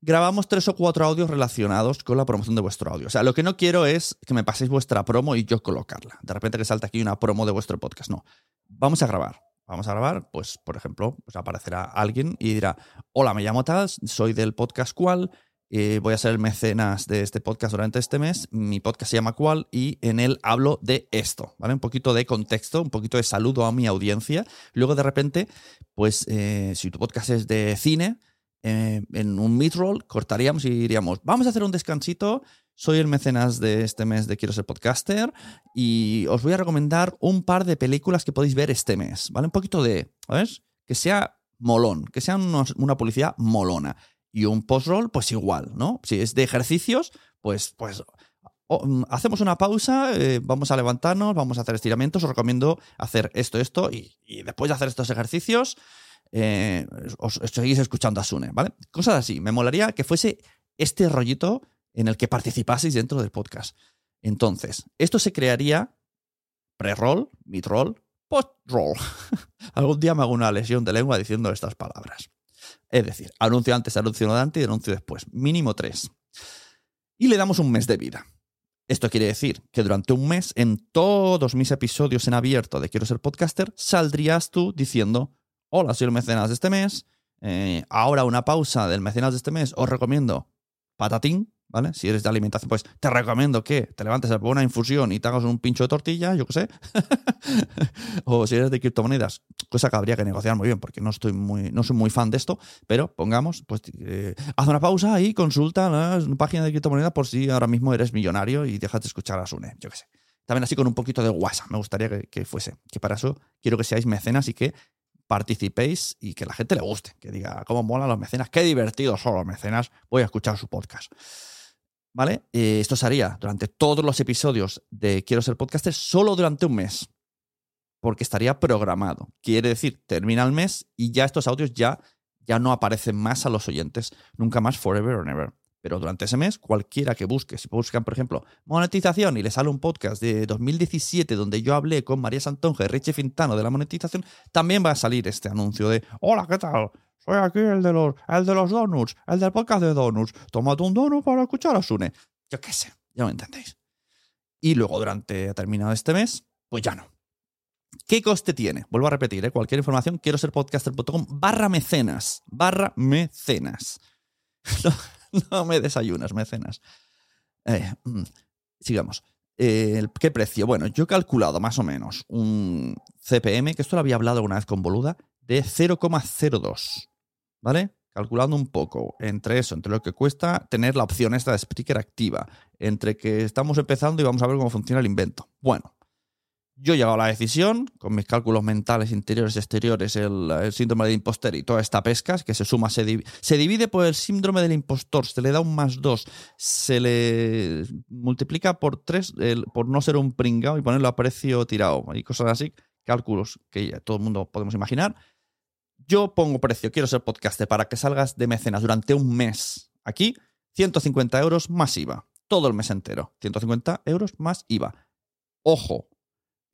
grabamos 0.00 0.48
tres 0.48 0.66
o 0.66 0.74
cuatro 0.74 1.04
audios 1.04 1.30
relacionados 1.30 2.02
con 2.02 2.16
la 2.16 2.26
promoción 2.26 2.56
de 2.56 2.62
vuestro 2.62 2.90
audio. 2.92 3.06
O 3.06 3.10
sea, 3.10 3.22
lo 3.22 3.34
que 3.34 3.44
no 3.44 3.56
quiero 3.56 3.86
es 3.86 4.18
que 4.26 4.34
me 4.34 4.42
paséis 4.42 4.68
vuestra 4.68 5.04
promo 5.04 5.36
y 5.36 5.44
yo 5.44 5.62
colocarla. 5.62 6.18
De 6.22 6.34
repente 6.34 6.58
que 6.58 6.64
salta 6.64 6.88
aquí 6.88 7.00
una 7.00 7.20
promo 7.20 7.46
de 7.46 7.52
vuestro 7.52 7.78
podcast. 7.78 8.10
No. 8.10 8.24
Vamos 8.66 9.02
a 9.02 9.06
grabar. 9.06 9.40
Vamos 9.68 9.86
a 9.86 9.92
grabar, 9.92 10.28
pues, 10.32 10.58
por 10.58 10.76
ejemplo, 10.76 11.16
pues 11.24 11.36
aparecerá 11.36 11.84
alguien 11.84 12.34
y 12.40 12.54
dirá, 12.54 12.76
hola, 13.12 13.34
me 13.34 13.42
llamo 13.42 13.62
Tal, 13.62 13.88
soy 13.88 14.32
del 14.32 14.52
podcast 14.52 14.92
cual, 14.94 15.30
eh, 15.70 16.00
voy 16.02 16.14
a 16.14 16.18
ser 16.18 16.32
el 16.32 16.40
mecenas 16.40 17.06
de 17.06 17.22
este 17.22 17.40
podcast 17.40 17.70
durante 17.70 18.00
este 18.00 18.18
mes. 18.18 18.48
Mi 18.50 18.80
podcast 18.80 19.10
se 19.10 19.16
llama 19.16 19.34
Cual 19.34 19.68
y 19.70 19.98
en 20.00 20.18
él 20.18 20.40
hablo 20.42 20.80
de 20.82 21.08
esto, 21.12 21.54
¿vale? 21.58 21.74
Un 21.74 21.80
poquito 21.80 22.12
de 22.12 22.26
contexto, 22.26 22.82
un 22.82 22.90
poquito 22.90 23.16
de 23.16 23.22
saludo 23.22 23.64
a 23.64 23.72
mi 23.72 23.86
audiencia. 23.86 24.44
Luego, 24.72 24.96
de 24.96 25.04
repente, 25.04 25.48
pues 25.94 26.26
eh, 26.28 26.72
si 26.74 26.90
tu 26.90 26.98
podcast 26.98 27.30
es 27.30 27.46
de 27.46 27.76
cine, 27.76 28.18
eh, 28.64 29.02
en 29.12 29.38
un 29.38 29.56
mid-roll 29.56 30.04
cortaríamos 30.06 30.64
y 30.64 30.70
diríamos, 30.70 31.20
vamos 31.22 31.46
a 31.46 31.50
hacer 31.50 31.62
un 31.62 31.70
descansito. 31.70 32.42
Soy 32.74 32.98
el 32.98 33.06
mecenas 33.06 33.60
de 33.60 33.84
este 33.84 34.04
mes 34.06 34.26
de 34.26 34.36
Quiero 34.36 34.52
ser 34.52 34.66
podcaster 34.66 35.32
y 35.72 36.26
os 36.28 36.42
voy 36.42 36.52
a 36.52 36.56
recomendar 36.56 37.16
un 37.20 37.44
par 37.44 37.64
de 37.64 37.76
películas 37.76 38.24
que 38.24 38.32
podéis 38.32 38.56
ver 38.56 38.72
este 38.72 38.96
mes, 38.96 39.30
¿vale? 39.30 39.46
Un 39.46 39.52
poquito 39.52 39.84
de, 39.84 40.12
¿sabes? 40.26 40.62
Que 40.84 40.96
sea 40.96 41.38
molón, 41.60 42.06
que 42.06 42.20
sea 42.20 42.36
una 42.36 42.96
publicidad 42.96 43.36
molona. 43.38 43.96
Y 44.32 44.44
un 44.44 44.62
post-roll, 44.62 45.10
pues 45.10 45.32
igual, 45.32 45.72
¿no? 45.74 46.00
Si 46.04 46.20
es 46.20 46.34
de 46.34 46.42
ejercicios, 46.42 47.12
pues, 47.40 47.74
pues 47.76 48.02
mm, 48.68 49.04
hacemos 49.08 49.40
una 49.40 49.58
pausa, 49.58 50.16
eh, 50.16 50.40
vamos 50.42 50.70
a 50.70 50.76
levantarnos, 50.76 51.34
vamos 51.34 51.58
a 51.58 51.62
hacer 51.62 51.74
estiramientos, 51.74 52.22
os 52.22 52.28
recomiendo 52.28 52.78
hacer 52.98 53.30
esto, 53.34 53.58
esto, 53.58 53.90
y, 53.90 54.16
y 54.24 54.42
después 54.42 54.68
de 54.68 54.74
hacer 54.74 54.88
estos 54.88 55.10
ejercicios, 55.10 55.76
eh, 56.32 56.86
os, 57.18 57.38
os 57.38 57.50
seguís 57.50 57.78
escuchando 57.78 58.20
a 58.20 58.24
Sune, 58.24 58.50
¿vale? 58.52 58.72
Cosas 58.90 59.14
así. 59.14 59.40
Me 59.40 59.52
molaría 59.52 59.92
que 59.92 60.04
fuese 60.04 60.38
este 60.78 61.08
rollito 61.08 61.62
en 61.92 62.08
el 62.08 62.16
que 62.16 62.28
participaseis 62.28 62.94
dentro 62.94 63.20
del 63.20 63.30
podcast. 63.30 63.76
Entonces, 64.22 64.84
esto 64.98 65.18
se 65.18 65.32
crearía 65.32 65.96
pre-roll, 66.76 67.30
mid-roll, 67.44 68.00
post-roll. 68.28 68.94
Algún 69.74 69.98
día 69.98 70.14
me 70.14 70.22
hago 70.22 70.32
una 70.32 70.52
lesión 70.52 70.84
de 70.84 70.92
lengua 70.92 71.18
diciendo 71.18 71.50
estas 71.50 71.74
palabras. 71.74 72.30
Es 72.90 73.06
decir, 73.06 73.30
anuncio 73.38 73.74
antes, 73.74 73.96
anuncio 73.96 74.26
durante 74.26 74.60
y 74.60 74.64
anuncio 74.64 74.92
después. 74.92 75.26
Mínimo 75.32 75.74
tres. 75.74 76.10
Y 77.18 77.28
le 77.28 77.36
damos 77.36 77.58
un 77.58 77.70
mes 77.70 77.86
de 77.86 77.96
vida. 77.96 78.26
Esto 78.88 79.08
quiere 79.08 79.26
decir 79.26 79.62
que 79.70 79.84
durante 79.84 80.12
un 80.12 80.26
mes, 80.26 80.52
en 80.56 80.78
todos 80.90 81.54
mis 81.54 81.70
episodios 81.70 82.26
en 82.26 82.34
abierto 82.34 82.80
de 82.80 82.88
Quiero 82.88 83.06
ser 83.06 83.20
podcaster, 83.20 83.72
saldrías 83.76 84.50
tú 84.50 84.72
diciendo, 84.72 85.32
hola, 85.68 85.94
soy 85.94 86.06
el 86.06 86.10
mecenas 86.10 86.48
de 86.48 86.54
este 86.54 86.70
mes, 86.70 87.06
eh, 87.40 87.84
ahora 87.88 88.24
una 88.24 88.44
pausa 88.44 88.88
del 88.88 89.00
mecenas 89.00 89.32
de 89.32 89.36
este 89.36 89.52
mes, 89.52 89.72
os 89.76 89.88
recomiendo 89.88 90.48
patatín, 90.96 91.54
¿vale? 91.70 91.92
Si 91.94 92.08
eres 92.08 92.22
de 92.22 92.28
alimentación, 92.28 92.68
pues 92.68 92.84
te 93.00 93.10
recomiendo 93.10 93.64
que 93.64 93.82
te 93.82 94.04
levantes 94.04 94.30
a 94.30 94.36
una 94.36 94.62
infusión 94.62 95.12
y 95.12 95.20
te 95.20 95.28
hagas 95.28 95.44
un 95.44 95.58
pincho 95.58 95.84
de 95.84 95.88
tortilla, 95.88 96.34
yo 96.34 96.46
qué 96.46 96.52
sé. 96.52 96.68
o 98.24 98.46
si 98.46 98.56
eres 98.56 98.70
de 98.70 98.80
criptomonedas, 98.80 99.42
cosa 99.68 99.88
que 99.90 99.96
habría 99.96 100.16
que 100.16 100.24
negociar 100.24 100.56
muy 100.56 100.68
bien, 100.68 100.78
porque 100.78 101.00
no 101.00 101.10
estoy 101.10 101.32
muy, 101.32 101.70
no 101.70 101.82
soy 101.82 101.96
muy 101.96 102.10
fan 102.10 102.30
de 102.30 102.36
esto, 102.36 102.58
pero 102.86 103.14
pongamos, 103.14 103.62
pues 103.66 103.82
eh, 103.98 104.34
haz 104.56 104.68
una 104.68 104.80
pausa 104.80 105.20
y 105.20 105.34
consulta 105.34 105.88
la 105.88 106.20
página 106.36 106.64
de 106.64 106.70
criptomonedas 106.70 107.12
por 107.12 107.26
si 107.26 107.50
ahora 107.50 107.66
mismo 107.66 107.94
eres 107.94 108.12
millonario 108.12 108.66
y 108.66 108.78
dejas 108.78 109.00
de 109.00 109.08
escuchar 109.08 109.38
a 109.38 109.46
Sune, 109.46 109.74
yo 109.78 109.90
qué 109.90 109.96
sé. 109.96 110.06
También 110.46 110.64
así 110.64 110.74
con 110.74 110.86
un 110.86 110.94
poquito 110.94 111.22
de 111.22 111.28
guasa, 111.28 111.64
me 111.70 111.78
gustaría 111.78 112.08
que, 112.08 112.22
que 112.22 112.44
fuese. 112.44 112.74
Que 112.90 112.98
para 112.98 113.14
eso 113.14 113.38
quiero 113.62 113.78
que 113.78 113.84
seáis 113.84 114.04
mecenas 114.04 114.48
y 114.48 114.54
que 114.54 114.74
participéis 115.30 116.16
y 116.18 116.34
que 116.34 116.44
la 116.44 116.52
gente 116.52 116.74
le 116.74 116.80
guste, 116.80 117.12
que 117.20 117.30
diga, 117.30 117.62
cómo 117.64 117.84
molan 117.84 118.08
los 118.08 118.18
mecenas, 118.18 118.50
qué 118.50 118.62
divertidos 118.62 119.20
son 119.20 119.36
los 119.36 119.46
mecenas, 119.46 119.92
voy 120.10 120.22
a 120.22 120.24
escuchar 120.24 120.58
su 120.58 120.66
podcast. 120.66 121.12
¿Vale? 122.12 122.42
Eh, 122.52 122.80
esto 122.80 122.96
se 122.96 123.06
haría 123.06 123.38
durante 123.40 123.68
todos 123.68 124.04
los 124.04 124.18
episodios 124.18 124.82
de 124.90 125.24
Quiero 125.24 125.42
ser 125.42 125.56
podcaster, 125.56 125.94
solo 125.94 126.34
durante 126.34 126.66
un 126.66 126.74
mes, 126.74 127.08
porque 128.00 128.24
estaría 128.24 128.58
programado. 128.58 129.28
Quiere 129.42 129.68
decir, 129.68 130.02
termina 130.06 130.42
el 130.42 130.52
mes 130.52 130.86
y 130.96 131.12
ya 131.12 131.24
estos 131.24 131.46
audios 131.46 131.72
ya, 131.72 132.00
ya 132.40 132.58
no 132.58 132.72
aparecen 132.72 133.16
más 133.16 133.46
a 133.46 133.50
los 133.50 133.68
oyentes, 133.68 134.12
nunca 134.36 134.60
más, 134.60 134.78
forever 134.78 135.14
or 135.14 135.26
never. 135.26 135.52
Pero 135.82 135.98
durante 135.98 136.26
ese 136.26 136.36
mes, 136.36 136.58
cualquiera 136.58 137.14
que 137.14 137.24
busque, 137.24 137.56
si 137.56 137.68
buscan, 137.68 138.04
por 138.04 138.12
ejemplo, 138.12 138.44
monetización 138.66 139.36
y 139.36 139.42
le 139.42 139.50
sale 139.50 139.70
un 139.70 139.78
podcast 139.78 140.20
de 140.20 140.46
2017 140.46 141.36
donde 141.36 141.62
yo 141.62 141.74
hablé 141.74 142.04
con 142.04 142.20
María 142.20 142.40
Santonja 142.40 142.84
y 142.84 142.88
Richie 142.88 143.14
Fintano 143.14 143.56
de 143.56 143.62
la 143.62 143.70
monetización, 143.70 144.24
también 144.52 144.84
va 144.84 144.90
a 144.90 144.96
salir 144.96 145.26
este 145.26 145.48
anuncio 145.48 145.88
de 145.88 146.04
Hola, 146.20 146.46
¿qué 146.46 146.58
tal? 146.58 146.90
Soy 147.24 147.36
aquí 147.36 147.60
el 147.60 147.82
de 147.82 147.92
los, 147.92 148.14
el 148.28 148.46
de 148.46 148.54
los 148.54 148.70
donuts, 148.70 149.16
el 149.26 149.40
del 149.40 149.52
podcast 149.52 149.82
de 149.82 149.94
donuts. 149.94 150.32
Tómate 150.50 150.82
un 150.82 150.94
donut 150.94 151.24
para 151.24 151.42
escuchar 151.42 151.76
a 151.76 151.82
Sune. 151.82 152.12
Yo 152.50 152.60
qué 152.60 152.72
sé, 152.72 152.92
ya 153.14 153.24
me 153.24 153.30
entendéis. 153.30 153.76
Y 154.60 154.74
luego, 154.74 154.98
durante 154.98 155.52
terminado 155.54 155.92
este 155.92 156.12
mes, 156.12 156.44
pues 156.68 156.82
ya 156.82 156.94
no. 156.94 157.06
¿Qué 158.06 158.22
coste 158.22 158.54
tiene? 158.54 158.84
Vuelvo 158.90 159.06
a 159.06 159.10
repetir, 159.10 159.44
¿eh? 159.44 159.50
cualquier 159.50 159.78
información, 159.78 160.18
quiero 160.18 160.38
ser 160.38 160.52
podcaster.com 160.52 161.26
barra 161.28 161.68
mecenas. 161.68 162.42
Barra 162.46 162.92
mecenas. 162.96 164.00
No, 165.52 165.64
me 165.64 165.80
desayunas, 165.80 166.34
mecenas. 166.34 166.80
Eh, 167.64 167.94
mm, 168.02 168.24
sigamos. 168.80 169.22
Eh, 169.56 170.04
¿Qué 170.18 170.32
precio? 170.32 170.66
Bueno, 170.66 170.88
yo 170.88 171.04
he 171.04 171.06
calculado 171.06 171.60
más 171.60 171.78
o 171.78 171.84
menos 171.84 172.24
un 172.26 172.96
CPM, 173.20 173.74
que 173.74 173.82
esto 173.82 173.94
lo 173.94 174.00
había 174.00 174.16
hablado 174.16 174.42
una 174.42 174.56
vez 174.56 174.66
con 174.66 174.82
Boluda, 174.82 175.16
de 175.42 175.62
0,02. 175.62 177.09
¿Vale? 177.62 177.94
calculando 178.12 178.56
un 178.56 178.66
poco 178.66 179.16
entre 179.20 179.58
eso, 179.58 179.74
entre 179.74 179.92
lo 179.92 180.02
que 180.02 180.12
cuesta 180.12 180.66
tener 180.68 180.96
la 180.96 181.04
opción 181.04 181.34
esta 181.34 181.52
de 181.52 181.58
Spreaker 181.58 181.98
activa, 181.98 182.48
entre 182.78 183.16
que 183.16 183.44
estamos 183.44 183.78
empezando 183.78 184.20
y 184.20 184.24
vamos 184.24 184.42
a 184.42 184.46
ver 184.46 184.56
cómo 184.56 184.70
funciona 184.70 185.00
el 185.00 185.06
invento. 185.06 185.48
Bueno, 185.60 185.94
yo 186.82 186.94
he 186.94 186.96
llegado 186.96 187.14
a 187.14 187.18
la 187.18 187.26
decisión, 187.26 187.86
con 187.98 188.14
mis 188.14 188.24
cálculos 188.24 188.62
mentales 188.62 189.12
interiores 189.12 189.54
y 189.54 189.58
exteriores, 189.58 190.16
el, 190.16 190.72
síndrome 190.72 191.04
del 191.04 191.14
impostor 191.14 191.54
y 191.54 191.62
toda 191.62 191.80
esta 191.80 192.02
pesca, 192.02 192.38
que 192.38 192.54
se 192.54 192.64
suma, 192.64 192.88
se, 192.88 193.04
divide 193.04 193.88
por 193.88 194.06
el 194.06 194.14
síndrome 194.14 194.62
del 194.62 194.72
impostor, 194.72 195.26
se 195.26 195.42
le 195.42 195.52
da 195.52 195.60
un 195.60 195.74
más 195.74 196.00
dos, 196.00 196.26
se 196.56 196.98
le 197.00 197.84
multiplica 198.08 198.80
por 198.80 198.96
tres 198.96 199.34
por 199.74 199.88
no 199.88 200.00
ser 200.00 200.16
un 200.16 200.32
pringao 200.32 200.78
y 200.78 200.82
ponerlo 200.82 201.08
a 201.08 201.16
precio 201.16 201.66
tirado 201.66 202.04
y 202.14 202.22
cosas 202.22 202.48
así, 202.48 202.72
cálculos 203.04 203.60
que 203.70 203.88
ya 203.88 204.00
todo 204.00 204.16
el 204.16 204.22
mundo 204.22 204.50
podemos 204.50 204.74
imaginar. 204.74 205.14
Yo 206.10 206.34
pongo 206.34 206.60
precio, 206.60 206.90
quiero 206.90 207.06
ser 207.06 207.22
podcaster 207.22 207.68
para 207.68 207.84
que 207.84 207.94
salgas 207.96 208.36
de 208.36 208.48
mecenas 208.48 208.82
durante 208.82 209.14
un 209.14 209.36
mes 209.36 209.92
aquí, 210.02 210.34
150 210.74 211.38
euros 211.38 211.70
más 211.70 211.96
IVA, 211.96 212.26
todo 212.48 212.66
el 212.66 212.74
mes 212.74 212.90
entero, 212.90 213.32
150 213.40 214.02
euros 214.06 214.32
más 214.38 214.64
IVA. 214.66 215.06
Ojo, 215.62 216.08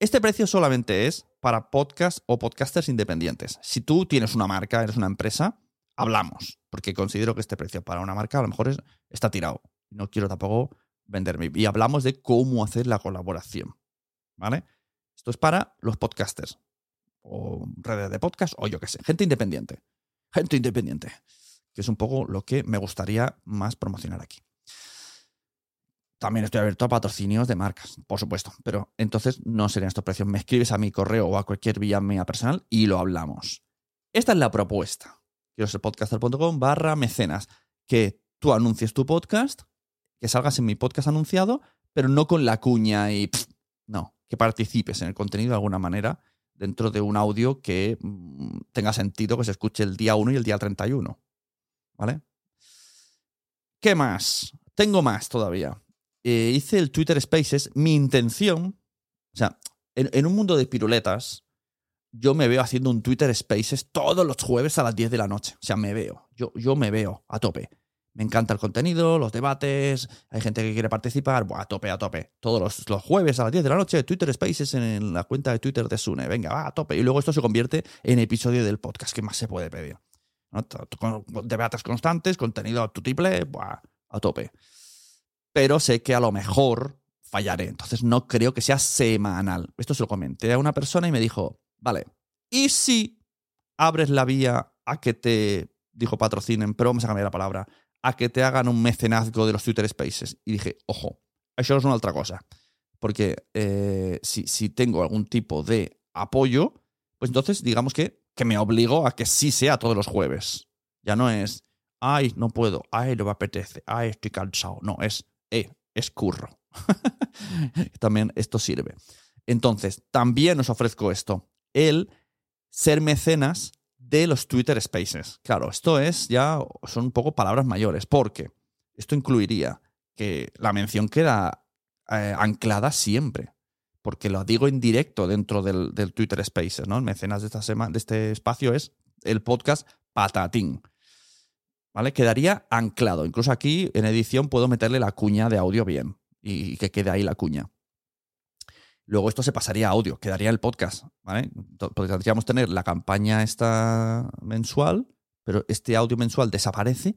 este 0.01 0.23
precio 0.23 0.47
solamente 0.47 1.07
es 1.07 1.27
para 1.41 1.69
podcast 1.69 2.21
o 2.25 2.39
podcasters 2.39 2.89
independientes. 2.89 3.59
Si 3.61 3.83
tú 3.83 4.07
tienes 4.07 4.35
una 4.35 4.47
marca, 4.47 4.83
eres 4.83 4.97
una 4.97 5.07
empresa, 5.07 5.61
hablamos, 5.97 6.59
porque 6.71 6.95
considero 6.95 7.35
que 7.35 7.43
este 7.43 7.59
precio 7.59 7.83
para 7.83 8.01
una 8.01 8.15
marca 8.15 8.39
a 8.39 8.43
lo 8.43 8.49
mejor 8.49 8.75
está 9.11 9.31
tirado. 9.31 9.61
No 9.91 10.09
quiero 10.09 10.29
tampoco 10.29 10.75
venderme. 11.05 11.51
Y 11.55 11.67
hablamos 11.67 12.05
de 12.05 12.23
cómo 12.23 12.65
hacer 12.65 12.87
la 12.87 12.99
colaboración. 13.01 13.77
¿Vale? 14.39 14.65
Esto 15.15 15.31
es 15.31 15.37
para 15.37 15.77
los 15.81 15.99
podcasters, 15.99 16.59
o 17.29 17.67
redes 17.77 18.11
de 18.11 18.19
podcast, 18.19 18.55
o 18.57 18.67
yo 18.67 18.81
qué 18.81 18.87
sé, 18.87 18.99
gente 19.05 19.25
independiente. 19.25 19.83
Gente 20.33 20.57
independiente, 20.57 21.13
que 21.73 21.81
es 21.81 21.89
un 21.89 21.97
poco 21.97 22.25
lo 22.27 22.45
que 22.45 22.63
me 22.65 22.79
gustaría 22.79 23.39
más 23.45 23.77
promocionar 23.77 24.21
aquí. 24.21 24.39
También 26.19 26.45
estoy 26.45 26.61
abierto 26.61 26.85
a 26.85 26.89
patrocinios 26.89 27.47
de 27.47 27.57
marcas, 27.57 27.97
por 28.07 28.19
supuesto, 28.19 28.53
pero 28.65 28.93
entonces 28.97 29.45
no 29.45 29.69
serían 29.69 29.89
estos 29.89 30.05
precios. 30.05 30.27
Me 30.27 30.39
escribes 30.39 30.73
a 30.73 30.79
mi 30.79 30.91
correo 30.91 31.27
o 31.27 31.37
a 31.37 31.45
cualquier 31.45 31.79
vía 31.79 32.01
mía 32.01 32.25
personal 32.25 32.65
y 32.71 32.87
lo 32.87 32.99
hablamos. 32.99 33.63
Esta 34.15 34.33
es 34.33 34.39
la 34.39 34.51
propuesta. 34.51 35.21
Quiero 35.55 35.69
ser 35.69 35.81
podcaster.com 35.81 36.59
barra 36.59 36.97
mecenas. 36.97 37.49
Que 37.87 38.21
tú 38.41 38.53
anuncies 38.53 38.95
tu 38.95 39.07
podcast, 39.07 39.63
que 40.21 40.29
salgas 40.29 40.59
en 40.59 40.65
mi 40.65 40.75
podcast 40.75 41.09
anunciado, 41.09 41.61
pero 41.93 42.09
no 42.09 42.27
con 42.27 42.45
la 42.45 42.61
cuña 42.61 43.13
y... 43.13 43.31
no, 43.87 44.15
que 44.29 44.37
participes 44.37 45.03
en 45.03 45.09
el 45.09 45.15
contenido 45.15 45.51
de 45.51 45.57
alguna 45.57 45.79
manera 45.79 46.21
dentro 46.59 46.91
de 46.91 47.01
un 47.01 47.17
audio 47.17 47.61
que 47.61 47.99
mm, 48.01 48.59
tenga 48.73 48.93
sentido 48.93 49.37
que 49.39 49.45
se 49.45 49.51
escuche 49.51 49.83
el 49.83 49.97
día 49.97 50.17
1 50.17 50.33
y 50.33 50.37
el 50.37 50.45
día 50.45 50.59
31. 50.59 51.19
¿Vale? 51.95 52.21
¿Qué 53.81 53.95
más? 53.95 54.53
Tengo 54.75 55.03
más 55.03 55.29
todavía. 55.29 55.81
Eh, 56.25 56.53
hice 56.55 56.79
el 56.79 56.91
Twitter 56.91 57.21
Spaces, 57.21 57.71
mi 57.75 57.95
intención, 57.95 58.79
o 59.33 59.37
sea, 59.37 59.59
en, 59.95 60.27
un 60.27 60.35
mundo 60.35 60.57
de 60.57 60.67
piruletas, 60.67 61.45
yo 62.13 62.35
me 62.35 62.49
veo 62.49 62.61
haciendo 62.61 62.91
un 62.91 63.03
Twitter 63.03 63.35
Spaces 63.35 63.91
todos 63.91 64.27
los 64.27 64.37
jueves 64.43 64.79
a 64.79 64.83
las 64.83 64.97
10 64.97 65.11
de 65.11 65.19
la 65.19 65.29
noche. 65.29 65.55
O 65.55 65.65
sea, 65.65 65.77
me 65.77 65.95
veo, 65.95 66.29
yo, 66.35 66.53
yo 66.55 66.77
me 66.77 66.91
veo 66.91 67.25
a 67.29 67.39
tope. 67.39 67.71
Me 68.17 68.25
encanta 68.25 68.55
el 68.55 68.59
contenido, 68.59 69.19
los 69.19 69.31
debates, 69.31 70.09
hay 70.31 70.41
gente 70.41 70.63
que 70.63 70.73
quiere 70.73 70.89
participar, 70.89 71.47
a 71.55 71.65
tope, 71.67 71.91
a 71.91 71.99
tope. 71.99 72.33
Todos 72.41 72.89
los, 72.89 73.03
jueves 73.03 73.39
a 73.39 73.45
las 73.45 73.53
10 73.53 73.63
de 73.63 73.71
la 73.71 73.77
noche, 73.77 74.03
Twitter 74.05 74.33
Spaces 74.33 74.75
en 74.75 75.13
la 75.13 75.25
cuenta 75.25 75.53
de 75.53 75.59
Twitter 75.59 75.87
de 75.87 75.99
Sune. 75.99 76.27
Venga, 76.27 76.51
va, 76.51 76.67
a 76.67 76.73
tope. 76.73 76.97
Y 76.97 77.03
luego 77.03 77.19
esto 77.19 77.33
se 77.33 77.43
convierte 77.43 77.85
en 78.03 78.19
episodio 78.19 78.65
del 78.65 78.79
podcast, 78.79 79.15
que 79.15 79.23
más 79.23 79.37
se 79.37 79.47
puede 79.47 79.71
pedir? 79.71 79.99
Debates 81.45 81.83
constantes, 81.83 82.37
contenido 82.37 82.83
a 82.83 82.93
tu 82.93 83.03
triple, 83.03 83.47
a 84.09 84.21
tope 84.21 84.51
pero 85.57 85.81
sé 85.81 86.03
que 86.03 86.15
a 86.15 86.21
lo 86.21 86.33
mejor 86.33 86.99
fallaré. 87.23 87.69
Entonces 87.69 88.03
no 88.03 88.27
creo 88.27 88.53
que 88.53 88.61
sea 88.61 88.79
semanal. 88.79 89.73
Esto 89.79 89.95
se 89.95 90.03
lo 90.03 90.07
comenté 90.07 90.53
a 90.53 90.59
una 90.59 90.75
persona 90.75 91.09
y 91.09 91.13
me 91.13 91.19
dijo, 91.19 91.63
vale, 91.79 92.05
¿y 92.51 92.69
si 92.69 93.23
abres 93.79 94.11
la 94.11 94.27
vía 94.27 94.75
a 94.85 95.01
que 95.01 95.15
te, 95.15 95.75
dijo 95.95 96.19
patrocinen, 96.19 96.75
pero 96.75 96.91
vamos 96.91 97.05
a 97.05 97.07
cambiar 97.07 97.25
la 97.25 97.31
palabra, 97.31 97.67
a 98.07 98.13
que 98.13 98.29
te 98.29 98.45
hagan 98.45 98.69
un 98.69 98.81
mecenazgo 98.81 99.47
de 99.47 99.53
los 99.53 99.65
Twitter 99.65 99.89
Spaces? 99.89 100.39
Y 100.45 100.53
dije, 100.53 100.79
ojo, 100.87 101.21
eso 101.57 101.77
es 101.77 101.85
una 101.85 101.95
otra 101.95 102.13
cosa. 102.13 102.41
Porque 103.01 103.37
eh, 103.53 104.21
si, 104.23 104.47
si, 104.47 104.69
tengo 104.69 105.03
algún 105.03 105.27
tipo 105.27 105.65
de 105.65 106.01
apoyo, 106.15 106.75
pues 107.19 107.31
entonces 107.31 107.63
digamos 107.63 107.93
que, 107.93 108.23
que 108.37 108.45
me 108.45 108.59
obligo 108.59 109.07
a 109.07 109.11
que 109.11 109.27
sí 109.27 109.51
sea 109.51 109.79
todos 109.79 109.97
los 109.97 110.07
jueves. 110.07 110.69
Ya 111.03 111.17
no 111.17 111.29
es, 111.31 111.65
ay, 112.01 112.33
no 112.37 112.49
puedo, 112.49 112.85
ay, 112.93 113.17
no 113.17 113.25
me 113.25 113.33
apetece, 113.33 113.83
ay, 113.87 114.11
estoy 114.11 114.31
cansado. 114.31 114.79
No, 114.83 114.99
es, 115.01 115.25
eh, 115.51 115.69
es 115.95 116.11
curro. 116.11 116.49
también 117.99 118.33
esto 118.37 118.61
sirve. 118.61 118.95
Entonces, 119.47 120.05
también 120.13 120.61
os 120.61 120.71
ofrezco 120.71 121.11
esto, 121.11 121.49
el 121.75 122.09
ser 122.71 123.01
mecenas 123.01 123.73
de 124.09 124.27
los 124.27 124.49
Twitter 124.49 124.81
Spaces. 124.81 125.41
Claro, 125.43 125.71
esto 125.71 125.99
es 125.99 126.29
ya, 126.29 126.59
son 126.85 127.07
un 127.07 127.13
poco 127.13 127.35
palabras 127.35 127.67
mayores, 127.67 128.07
porque 128.07 128.51
esto 128.95 129.15
incluiría 129.15 129.81
que 130.15 130.53
la 130.59 130.73
mención 130.73 131.09
queda 131.09 131.65
eh, 132.11 132.35
anclada 132.39 132.93
siempre, 132.93 133.53
porque 134.03 134.31
lo 134.31 134.45
digo 134.45 134.69
en 134.69 134.81
directo 134.81 135.27
dentro 135.27 135.63
del, 135.63 135.93
Twitter 136.15 136.45
Spaces, 136.45 136.87
¿no? 136.87 136.99
El 136.99 137.05
mecenas 137.05 137.43
de, 137.43 137.47
esta 137.47 137.63
semana, 137.63 137.93
de 137.93 137.99
este 137.99 138.31
espacio 138.31 138.73
es 138.75 138.93
el 139.23 139.43
podcast 139.43 139.89
Patatín. 140.13 140.83
¿vale? 141.93 142.13
Quedaría 142.13 142.67
anclado. 142.71 143.27
Incluso 143.27 143.51
aquí 143.51 143.91
en 143.95 144.05
edición 144.05 144.49
puedo 144.49 144.69
meterle 144.69 145.01
la 145.01 145.13
cuña 145.13 145.49
de 145.49 145.59
audio 145.59 145.85
bien 145.85 146.17
y 146.43 146.77
que 146.77 146.91
quede 146.91 147.11
ahí 147.11 147.23
la 147.23 147.35
cuña. 147.35 147.71
Luego 149.07 149.29
esto 149.29 149.43
se 149.43 149.53
pasaría 149.53 149.89
a 149.89 149.93
audio, 149.93 150.19
quedaría 150.19 150.51
el 150.51 150.61
podcast, 150.61 151.05
¿vale? 151.23 151.51
Podríamos 151.95 152.45
tener 152.45 152.69
la 152.69 152.83
campaña 152.83 153.43
esta 153.43 154.29
mensual, 154.43 155.07
pero 155.45 155.65
este 155.69 155.97
audio 155.97 156.17
mensual 156.17 156.51
desaparece, 156.51 157.15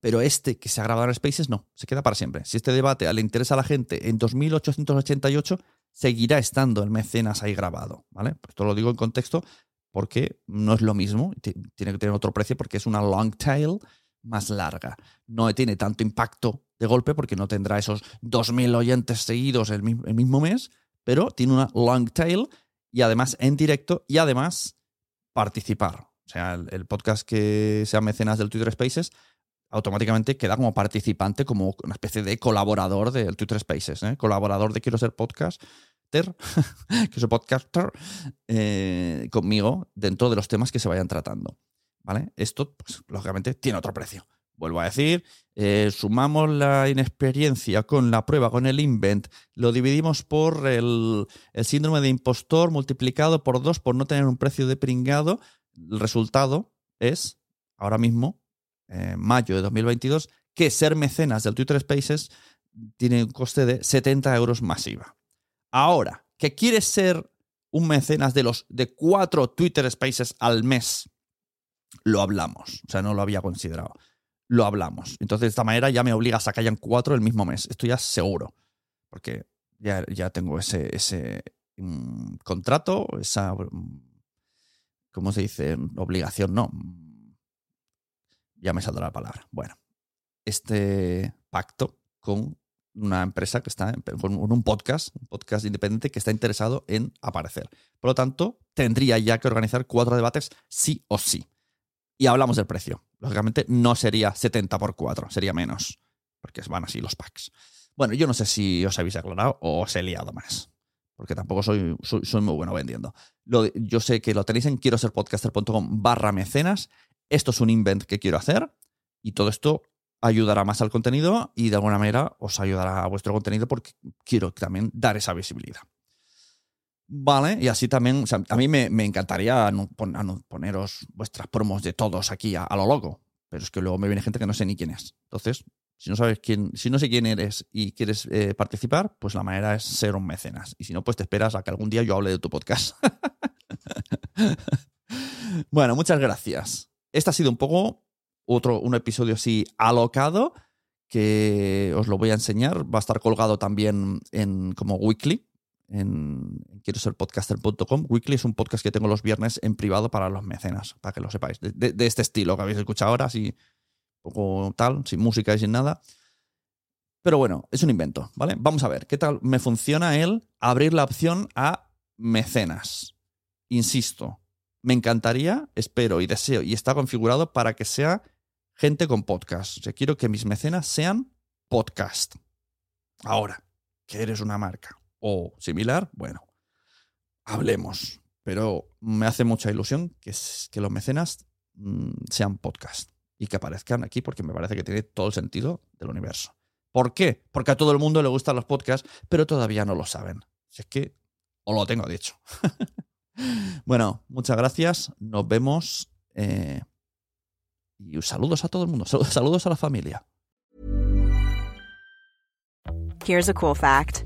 pero 0.00 0.20
este 0.20 0.58
que 0.58 0.68
se 0.68 0.80
ha 0.80 0.84
grabado 0.84 1.08
en 1.08 1.14
Spaces 1.14 1.50
no, 1.50 1.68
se 1.74 1.86
queda 1.86 2.02
para 2.02 2.16
siempre. 2.16 2.44
Si 2.44 2.56
este 2.56 2.72
debate 2.72 3.12
le 3.12 3.20
interesa 3.20 3.54
a 3.54 3.58
la 3.58 3.64
gente 3.64 4.08
en 4.08 4.18
2888, 4.18 5.58
seguirá 5.92 6.38
estando 6.38 6.82
el 6.82 6.90
mecenas 6.90 7.42
ahí 7.42 7.54
grabado, 7.54 8.06
¿vale? 8.10 8.34
Pues 8.34 8.50
esto 8.50 8.64
lo 8.64 8.74
digo 8.74 8.90
en 8.90 8.96
contexto 8.96 9.44
porque 9.90 10.40
no 10.46 10.74
es 10.74 10.82
lo 10.82 10.92
mismo, 10.92 11.32
tiene 11.40 11.92
que 11.92 11.98
tener 11.98 12.14
otro 12.14 12.32
precio 12.32 12.56
porque 12.56 12.76
es 12.76 12.86
una 12.86 13.00
long 13.00 13.34
tail 13.34 13.78
más 14.22 14.50
larga. 14.50 14.96
No 15.26 15.54
tiene 15.54 15.76
tanto 15.76 16.02
impacto 16.02 16.64
de 16.78 16.86
golpe 16.86 17.14
porque 17.14 17.36
no 17.36 17.48
tendrá 17.48 17.78
esos 17.78 18.02
2.000 18.22 18.74
oyentes 18.74 19.22
seguidos 19.22 19.70
el, 19.70 19.82
mismo 19.82 20.40
mes, 20.40 20.70
pero 21.06 21.30
tiene 21.30 21.52
una 21.52 21.70
long 21.72 22.10
tail 22.10 22.48
y 22.90 23.02
además 23.02 23.36
en 23.38 23.56
directo 23.56 24.04
y 24.08 24.18
además 24.18 24.76
participar. 25.32 26.08
O 26.26 26.28
sea, 26.28 26.54
el, 26.54 26.86
podcast 26.86 27.22
que 27.22 27.84
sea 27.86 28.00
mecenas 28.00 28.38
del 28.38 28.50
Twitter 28.50 28.72
Spaces 28.72 29.12
automáticamente 29.70 30.36
queda 30.36 30.56
como 30.56 30.74
participante, 30.74 31.44
como 31.44 31.76
una 31.84 31.94
especie 31.94 32.24
de 32.24 32.38
colaborador 32.38 33.12
del 33.12 33.36
Twitter 33.36 33.60
Spaces, 33.60 34.02
¿eh? 34.02 34.16
colaborador 34.16 34.72
de 34.72 34.80
Quiero 34.80 34.98
ser 34.98 35.14
podcaster, 35.14 35.60
que 37.12 37.20
soy 37.20 37.28
podcaster, 37.28 37.92
eh, 38.48 39.28
conmigo 39.30 39.88
dentro 39.94 40.28
de 40.28 40.34
los 40.34 40.48
temas 40.48 40.72
que 40.72 40.80
se 40.80 40.88
vayan 40.88 41.06
tratando. 41.06 41.56
¿vale? 42.02 42.32
Esto, 42.34 42.74
pues, 42.74 43.02
lógicamente, 43.06 43.54
tiene 43.54 43.78
otro 43.78 43.94
precio. 43.94 44.26
Vuelvo 44.56 44.80
a 44.80 44.84
decir, 44.84 45.24
eh, 45.54 45.90
sumamos 45.94 46.48
la 46.48 46.88
inexperiencia 46.88 47.82
con 47.82 48.10
la 48.10 48.24
prueba, 48.26 48.50
con 48.50 48.66
el 48.66 48.80
invent, 48.80 49.28
lo 49.54 49.72
dividimos 49.72 50.22
por 50.22 50.66
el, 50.66 51.26
síndrome 51.62 52.00
de 52.00 52.08
impostor 52.08 52.70
multiplicado 52.70 53.44
por 53.44 53.62
dos 53.62 53.80
por 53.80 53.94
no 53.94 54.06
tener 54.06 54.24
un 54.24 54.36
precio 54.36 54.66
de 54.66 54.76
pringado. 54.76 55.40
El 55.74 56.00
resultado 56.00 56.72
es, 57.00 57.38
ahora 57.76 57.98
mismo, 57.98 58.40
en 58.88 59.20
mayo 59.20 59.56
de 59.56 59.62
2022, 59.62 60.28
que 60.54 60.70
ser 60.70 60.96
mecenas 60.96 61.42
del 61.42 61.54
Twitter 61.54 61.78
Spaces 61.80 62.30
tiene 62.96 63.24
un 63.24 63.30
coste 63.30 63.66
de 63.66 63.84
70 63.84 64.34
euros 64.36 64.62
masiva. 64.62 65.16
Ahora, 65.70 66.26
que 66.38 66.54
quieres 66.54 66.84
ser 66.84 67.30
un 67.70 67.88
mecenas 67.88 68.32
de 68.32 68.42
los 68.42 68.64
de 68.68 68.94
cuatro 68.94 69.50
Twitter 69.50 69.90
Spaces 69.90 70.34
al 70.38 70.64
mes 70.64 71.10
lo 72.04 72.20
hablamos. 72.20 72.82
O 72.88 72.92
sea, 72.92 73.02
no 73.02 73.14
lo 73.14 73.22
había 73.22 73.40
considerado. 73.42 73.94
Lo 74.48 74.64
hablamos. 74.64 75.16
Entonces, 75.20 75.42
de 75.42 75.48
esta 75.48 75.64
manera 75.64 75.90
ya 75.90 76.02
me 76.02 76.12
obligas 76.12 76.46
a 76.46 76.52
que 76.52 76.60
hayan 76.60 76.76
cuatro 76.76 77.14
el 77.14 77.20
mismo 77.20 77.44
mes. 77.44 77.66
Esto 77.70 77.86
ya 77.86 77.98
seguro. 77.98 78.54
Porque 79.10 79.46
ya, 79.78 80.04
ya 80.06 80.30
tengo 80.30 80.58
ese, 80.58 80.94
ese 80.94 81.42
mm, 81.76 82.36
contrato, 82.44 83.06
esa. 83.20 83.54
Mm, 83.54 84.00
¿Cómo 85.10 85.32
se 85.32 85.42
dice? 85.42 85.76
Obligación, 85.96 86.54
no. 86.54 86.70
Ya 88.56 88.72
me 88.72 88.82
saldrá 88.82 89.06
la 89.06 89.12
palabra. 89.12 89.46
Bueno, 89.50 89.78
este 90.44 91.34
pacto 91.50 91.98
con 92.20 92.56
una 92.96 93.22
empresa 93.22 93.62
que 93.62 93.68
está 93.68 93.94
con 94.20 94.34
un 94.34 94.62
podcast, 94.62 95.14
un 95.20 95.26
podcast 95.26 95.64
independiente 95.64 96.10
que 96.10 96.18
está 96.18 96.30
interesado 96.30 96.84
en 96.88 97.12
aparecer. 97.20 97.68
Por 98.00 98.10
lo 98.10 98.14
tanto, 98.14 98.58
tendría 98.74 99.18
ya 99.18 99.38
que 99.38 99.48
organizar 99.48 99.86
cuatro 99.86 100.16
debates 100.16 100.50
sí 100.68 101.04
o 101.08 101.18
sí. 101.18 101.46
Y 102.18 102.26
hablamos 102.26 102.56
del 102.56 102.66
precio. 102.66 103.04
Lógicamente 103.18 103.64
no 103.68 103.94
sería 103.94 104.34
70 104.34 104.78
por 104.78 104.96
4, 104.96 105.30
sería 105.30 105.52
menos, 105.52 106.00
porque 106.40 106.62
van 106.68 106.84
así 106.84 107.00
los 107.00 107.16
packs. 107.16 107.50
Bueno, 107.96 108.14
yo 108.14 108.26
no 108.26 108.34
sé 108.34 108.46
si 108.46 108.84
os 108.84 108.98
habéis 108.98 109.16
aclarado 109.16 109.58
o 109.60 109.82
os 109.82 109.96
he 109.96 110.02
liado 110.02 110.32
más, 110.32 110.70
porque 111.16 111.34
tampoco 111.34 111.62
soy, 111.62 111.96
soy, 112.02 112.40
muy 112.42 112.54
bueno 112.54 112.74
vendiendo. 112.74 113.14
yo 113.44 114.00
sé 114.00 114.20
que 114.20 114.34
lo 114.34 114.44
tenéis 114.44 114.66
en 114.66 114.76
quiero 114.76 114.98
ser 114.98 115.12
podcaster.com 115.12 116.02
barra 116.02 116.32
mecenas. 116.32 116.90
Esto 117.28 117.50
es 117.50 117.60
un 117.60 117.70
invent 117.70 118.04
que 118.04 118.18
quiero 118.18 118.36
hacer 118.36 118.72
y 119.22 119.32
todo 119.32 119.48
esto 119.48 119.82
ayudará 120.20 120.64
más 120.64 120.80
al 120.82 120.90
contenido 120.90 121.52
y 121.54 121.70
de 121.70 121.76
alguna 121.76 121.98
manera 121.98 122.36
os 122.38 122.60
ayudará 122.60 123.02
a 123.02 123.08
vuestro 123.08 123.32
contenido 123.32 123.66
porque 123.66 123.92
quiero 124.24 124.52
también 124.52 124.90
dar 124.92 125.16
esa 125.16 125.32
visibilidad. 125.32 125.80
Vale, 127.08 127.58
y 127.60 127.68
así 127.68 127.86
también, 127.86 128.24
a 128.48 128.56
mí 128.56 128.66
me, 128.66 129.04
encantaría 129.04 129.70
poneros 130.48 131.06
vuestras 131.14 131.46
promos 131.46 131.82
de 131.82 131.92
todos 131.92 132.32
aquí 132.32 132.56
a, 132.56 132.66
lo 132.74 132.86
loco, 132.86 133.20
pero 133.48 133.62
es 133.62 133.70
que 133.70 133.80
luego 133.80 133.96
me 133.96 134.08
viene 134.08 134.22
gente 134.22 134.40
que 134.40 134.46
no 134.46 134.54
sé 134.54 134.66
ni 134.66 134.74
quién 134.74 134.90
es. 134.90 135.14
Entonces, 135.24 135.64
si 135.96 136.10
no 136.10 136.16
sabes 136.16 136.40
quién, 136.40 136.72
si 136.74 136.90
no 136.90 136.98
sé 136.98 137.08
quién 137.08 137.26
eres 137.26 137.64
y 137.70 137.92
quieres 137.92 138.26
eh, 138.32 138.54
participar, 138.54 139.16
pues 139.20 139.34
la 139.34 139.44
manera 139.44 139.76
es 139.76 139.84
ser 139.84 140.16
un 140.16 140.26
mecenas. 140.26 140.74
Y 140.78 140.84
si 140.84 140.92
no, 140.92 141.04
pues 141.04 141.16
te 141.16 141.22
esperas 141.22 141.54
a 141.54 141.62
que 141.62 141.70
algún 141.70 141.90
día 141.90 142.02
yo 142.02 142.16
hable 142.16 142.30
de 142.30 142.38
tu 142.40 142.50
podcast. 142.50 142.96
bueno, 145.70 145.94
muchas 145.94 146.18
gracias. 146.18 146.90
Este 147.12 147.30
ha 147.30 147.32
sido 147.32 147.50
un 147.50 147.56
poco 147.56 148.04
otro, 148.46 148.80
un 148.80 148.96
episodio 148.96 149.34
así 149.34 149.64
alocado 149.78 150.54
que 151.08 151.94
os 151.96 152.08
lo 152.08 152.18
voy 152.18 152.30
a 152.30 152.34
enseñar. 152.34 152.92
Va 152.92 152.98
a 152.98 153.00
estar 153.00 153.20
colgado 153.20 153.58
también 153.58 154.20
en 154.32 154.72
como 154.72 154.96
weekly 154.96 155.46
en, 155.88 156.64
quiero 156.82 156.98
ser 156.98 157.14
podcaster.com. 157.14 158.06
Weekly 158.08 158.34
es 158.34 158.44
un 158.44 158.54
podcast 158.54 158.82
que 158.82 158.90
tengo 158.90 159.08
los 159.08 159.22
viernes 159.22 159.60
en 159.62 159.76
privado 159.76 160.10
para 160.10 160.28
los 160.28 160.44
mecenas, 160.44 160.94
para 161.00 161.12
que 161.12 161.20
lo 161.20 161.30
sepáis. 161.30 161.58
De, 161.60 161.94
este 162.06 162.22
estilo 162.22 162.56
que 162.56 162.62
habéis 162.62 162.78
escuchado 162.78 163.10
ahora, 163.10 163.26
así, 163.26 163.54
poco 164.22 164.74
tal, 164.76 165.02
sin 165.06 165.20
música 165.20 165.54
y 165.54 165.58
sin 165.58 165.72
nada. 165.72 166.00
Pero 167.22 167.38
bueno, 167.38 167.68
es 167.70 167.82
un 167.82 167.90
invento, 167.90 168.30
¿vale? 168.36 168.54
Vamos 168.58 168.84
a 168.84 168.88
ver 168.88 169.06
qué 169.06 169.18
tal 169.18 169.40
me 169.42 169.58
funciona 169.58 170.16
el 170.16 170.48
abrir 170.60 170.94
la 170.94 171.04
opción 171.04 171.48
a 171.54 171.90
mecenas. 172.16 173.16
Insisto, 173.68 174.40
me 174.82 174.94
encantaría, 174.94 175.68
espero 175.74 176.20
y 176.20 176.26
deseo, 176.26 176.62
y 176.62 176.72
está 176.72 176.94
configurado 176.94 177.52
para 177.52 177.74
que 177.74 177.84
sea 177.84 178.22
gente 178.74 179.08
con 179.08 179.24
podcast. 179.24 179.84
O 179.86 179.92
quiero 179.92 180.16
que 180.16 180.28
mis 180.28 180.44
mecenas 180.44 180.86
sean 180.86 181.32
podcast. 181.68 182.36
Ahora, 183.24 183.64
que 184.06 184.22
eres 184.22 184.40
una 184.40 184.56
marca 184.56 185.00
o 185.28 185.52
similar, 185.58 186.08
bueno, 186.12 186.46
hablemos. 187.44 188.20
Pero 188.44 188.92
me 189.00 189.26
hace 189.26 189.42
mucha 189.42 189.72
ilusión 189.72 190.14
que, 190.20 190.32
que 190.70 190.80
los 190.80 190.92
mecenas 190.92 191.46
mm, 191.74 192.12
sean 192.30 192.58
podcast 192.58 193.10
y 193.36 193.48
que 193.48 193.56
aparezcan 193.56 194.04
aquí 194.04 194.22
porque 194.22 194.44
me 194.44 194.54
parece 194.54 194.76
que 194.76 194.84
tiene 194.84 195.02
todo 195.02 195.26
el 195.26 195.32
sentido 195.32 195.82
del 195.98 196.10
universo. 196.10 196.54
¿Por 196.92 197.12
qué? 197.12 197.42
Porque 197.50 197.72
a 197.72 197.76
todo 197.76 197.90
el 197.90 197.98
mundo 197.98 198.22
le 198.22 198.28
gustan 198.28 198.54
los 198.54 198.66
podcasts, 198.66 199.08
pero 199.28 199.48
todavía 199.48 199.84
no 199.84 199.96
lo 199.96 200.06
saben. 200.06 200.42
Si 200.68 200.82
es 200.82 200.86
que 200.86 201.16
os 201.64 201.74
lo 201.74 201.84
tengo 201.86 202.06
dicho. 202.06 202.34
bueno, 203.84 204.22
muchas 204.28 204.56
gracias. 204.56 205.10
Nos 205.18 205.48
vemos. 205.48 206.08
Eh, 206.36 206.82
y 207.98 208.22
saludos 208.22 208.64
a 208.64 208.68
todo 208.68 208.84
el 208.84 208.90
mundo. 208.90 209.06
Saludos 209.06 209.66
a 209.66 209.70
la 209.70 209.76
familia. 209.76 210.24
Here's 213.26 213.48
a 213.48 213.54
cool 213.54 213.74
fact. 213.74 214.25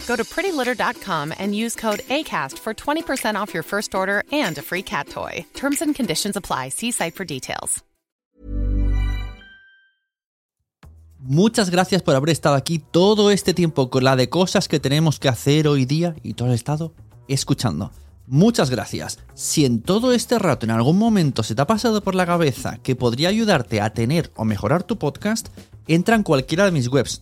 Go 0.11 0.17
to 0.17 0.25
prettylitter.com 0.25 1.33
and 1.39 1.55
use 1.55 1.73
code 1.73 2.01
ACAST 2.09 2.59
for 2.59 2.73
20% 2.73 3.39
off 3.39 3.53
your 3.53 3.63
first 3.63 3.95
order 3.95 4.23
and 4.33 4.57
a 4.57 4.61
free 4.61 4.83
cat 4.83 5.07
toy. 5.07 5.45
Terms 5.53 5.81
and 5.81 5.95
conditions 5.95 6.35
apply. 6.35 6.69
See 6.69 6.91
site 6.91 7.15
for 7.15 7.25
details. 7.25 7.81
Muchas 11.23 11.69
gracias 11.69 12.01
por 12.01 12.15
haber 12.15 12.31
estado 12.31 12.55
aquí 12.55 12.79
todo 12.79 13.31
este 13.31 13.53
tiempo 13.53 13.89
con 13.89 14.03
la 14.03 14.17
de 14.17 14.27
cosas 14.27 14.67
que 14.67 14.81
tenemos 14.81 15.17
que 15.19 15.29
hacer 15.29 15.67
hoy 15.67 15.85
día 15.85 16.15
y 16.23 16.33
todo 16.33 16.49
el 16.49 16.55
estado 16.55 16.93
escuchando. 17.29 17.91
Muchas 18.27 18.69
gracias. 18.69 19.19
Si 19.33 19.63
en 19.63 19.81
todo 19.81 20.11
este 20.11 20.39
rato 20.39 20.65
en 20.65 20.71
algún 20.71 20.97
momento 20.97 21.43
se 21.43 21.55
te 21.55 21.61
ha 21.61 21.67
pasado 21.67 22.01
por 22.01 22.15
la 22.15 22.25
cabeza 22.25 22.79
que 22.83 22.97
podría 22.97 23.29
ayudarte 23.29 23.79
a 23.79 23.93
tener 23.93 24.31
o 24.35 24.43
mejorar 24.43 24.83
tu 24.83 24.97
podcast, 24.97 25.47
entra 25.87 26.15
en 26.15 26.23
cualquiera 26.23 26.65
de 26.65 26.71
mis 26.71 26.89
webs. 26.89 27.21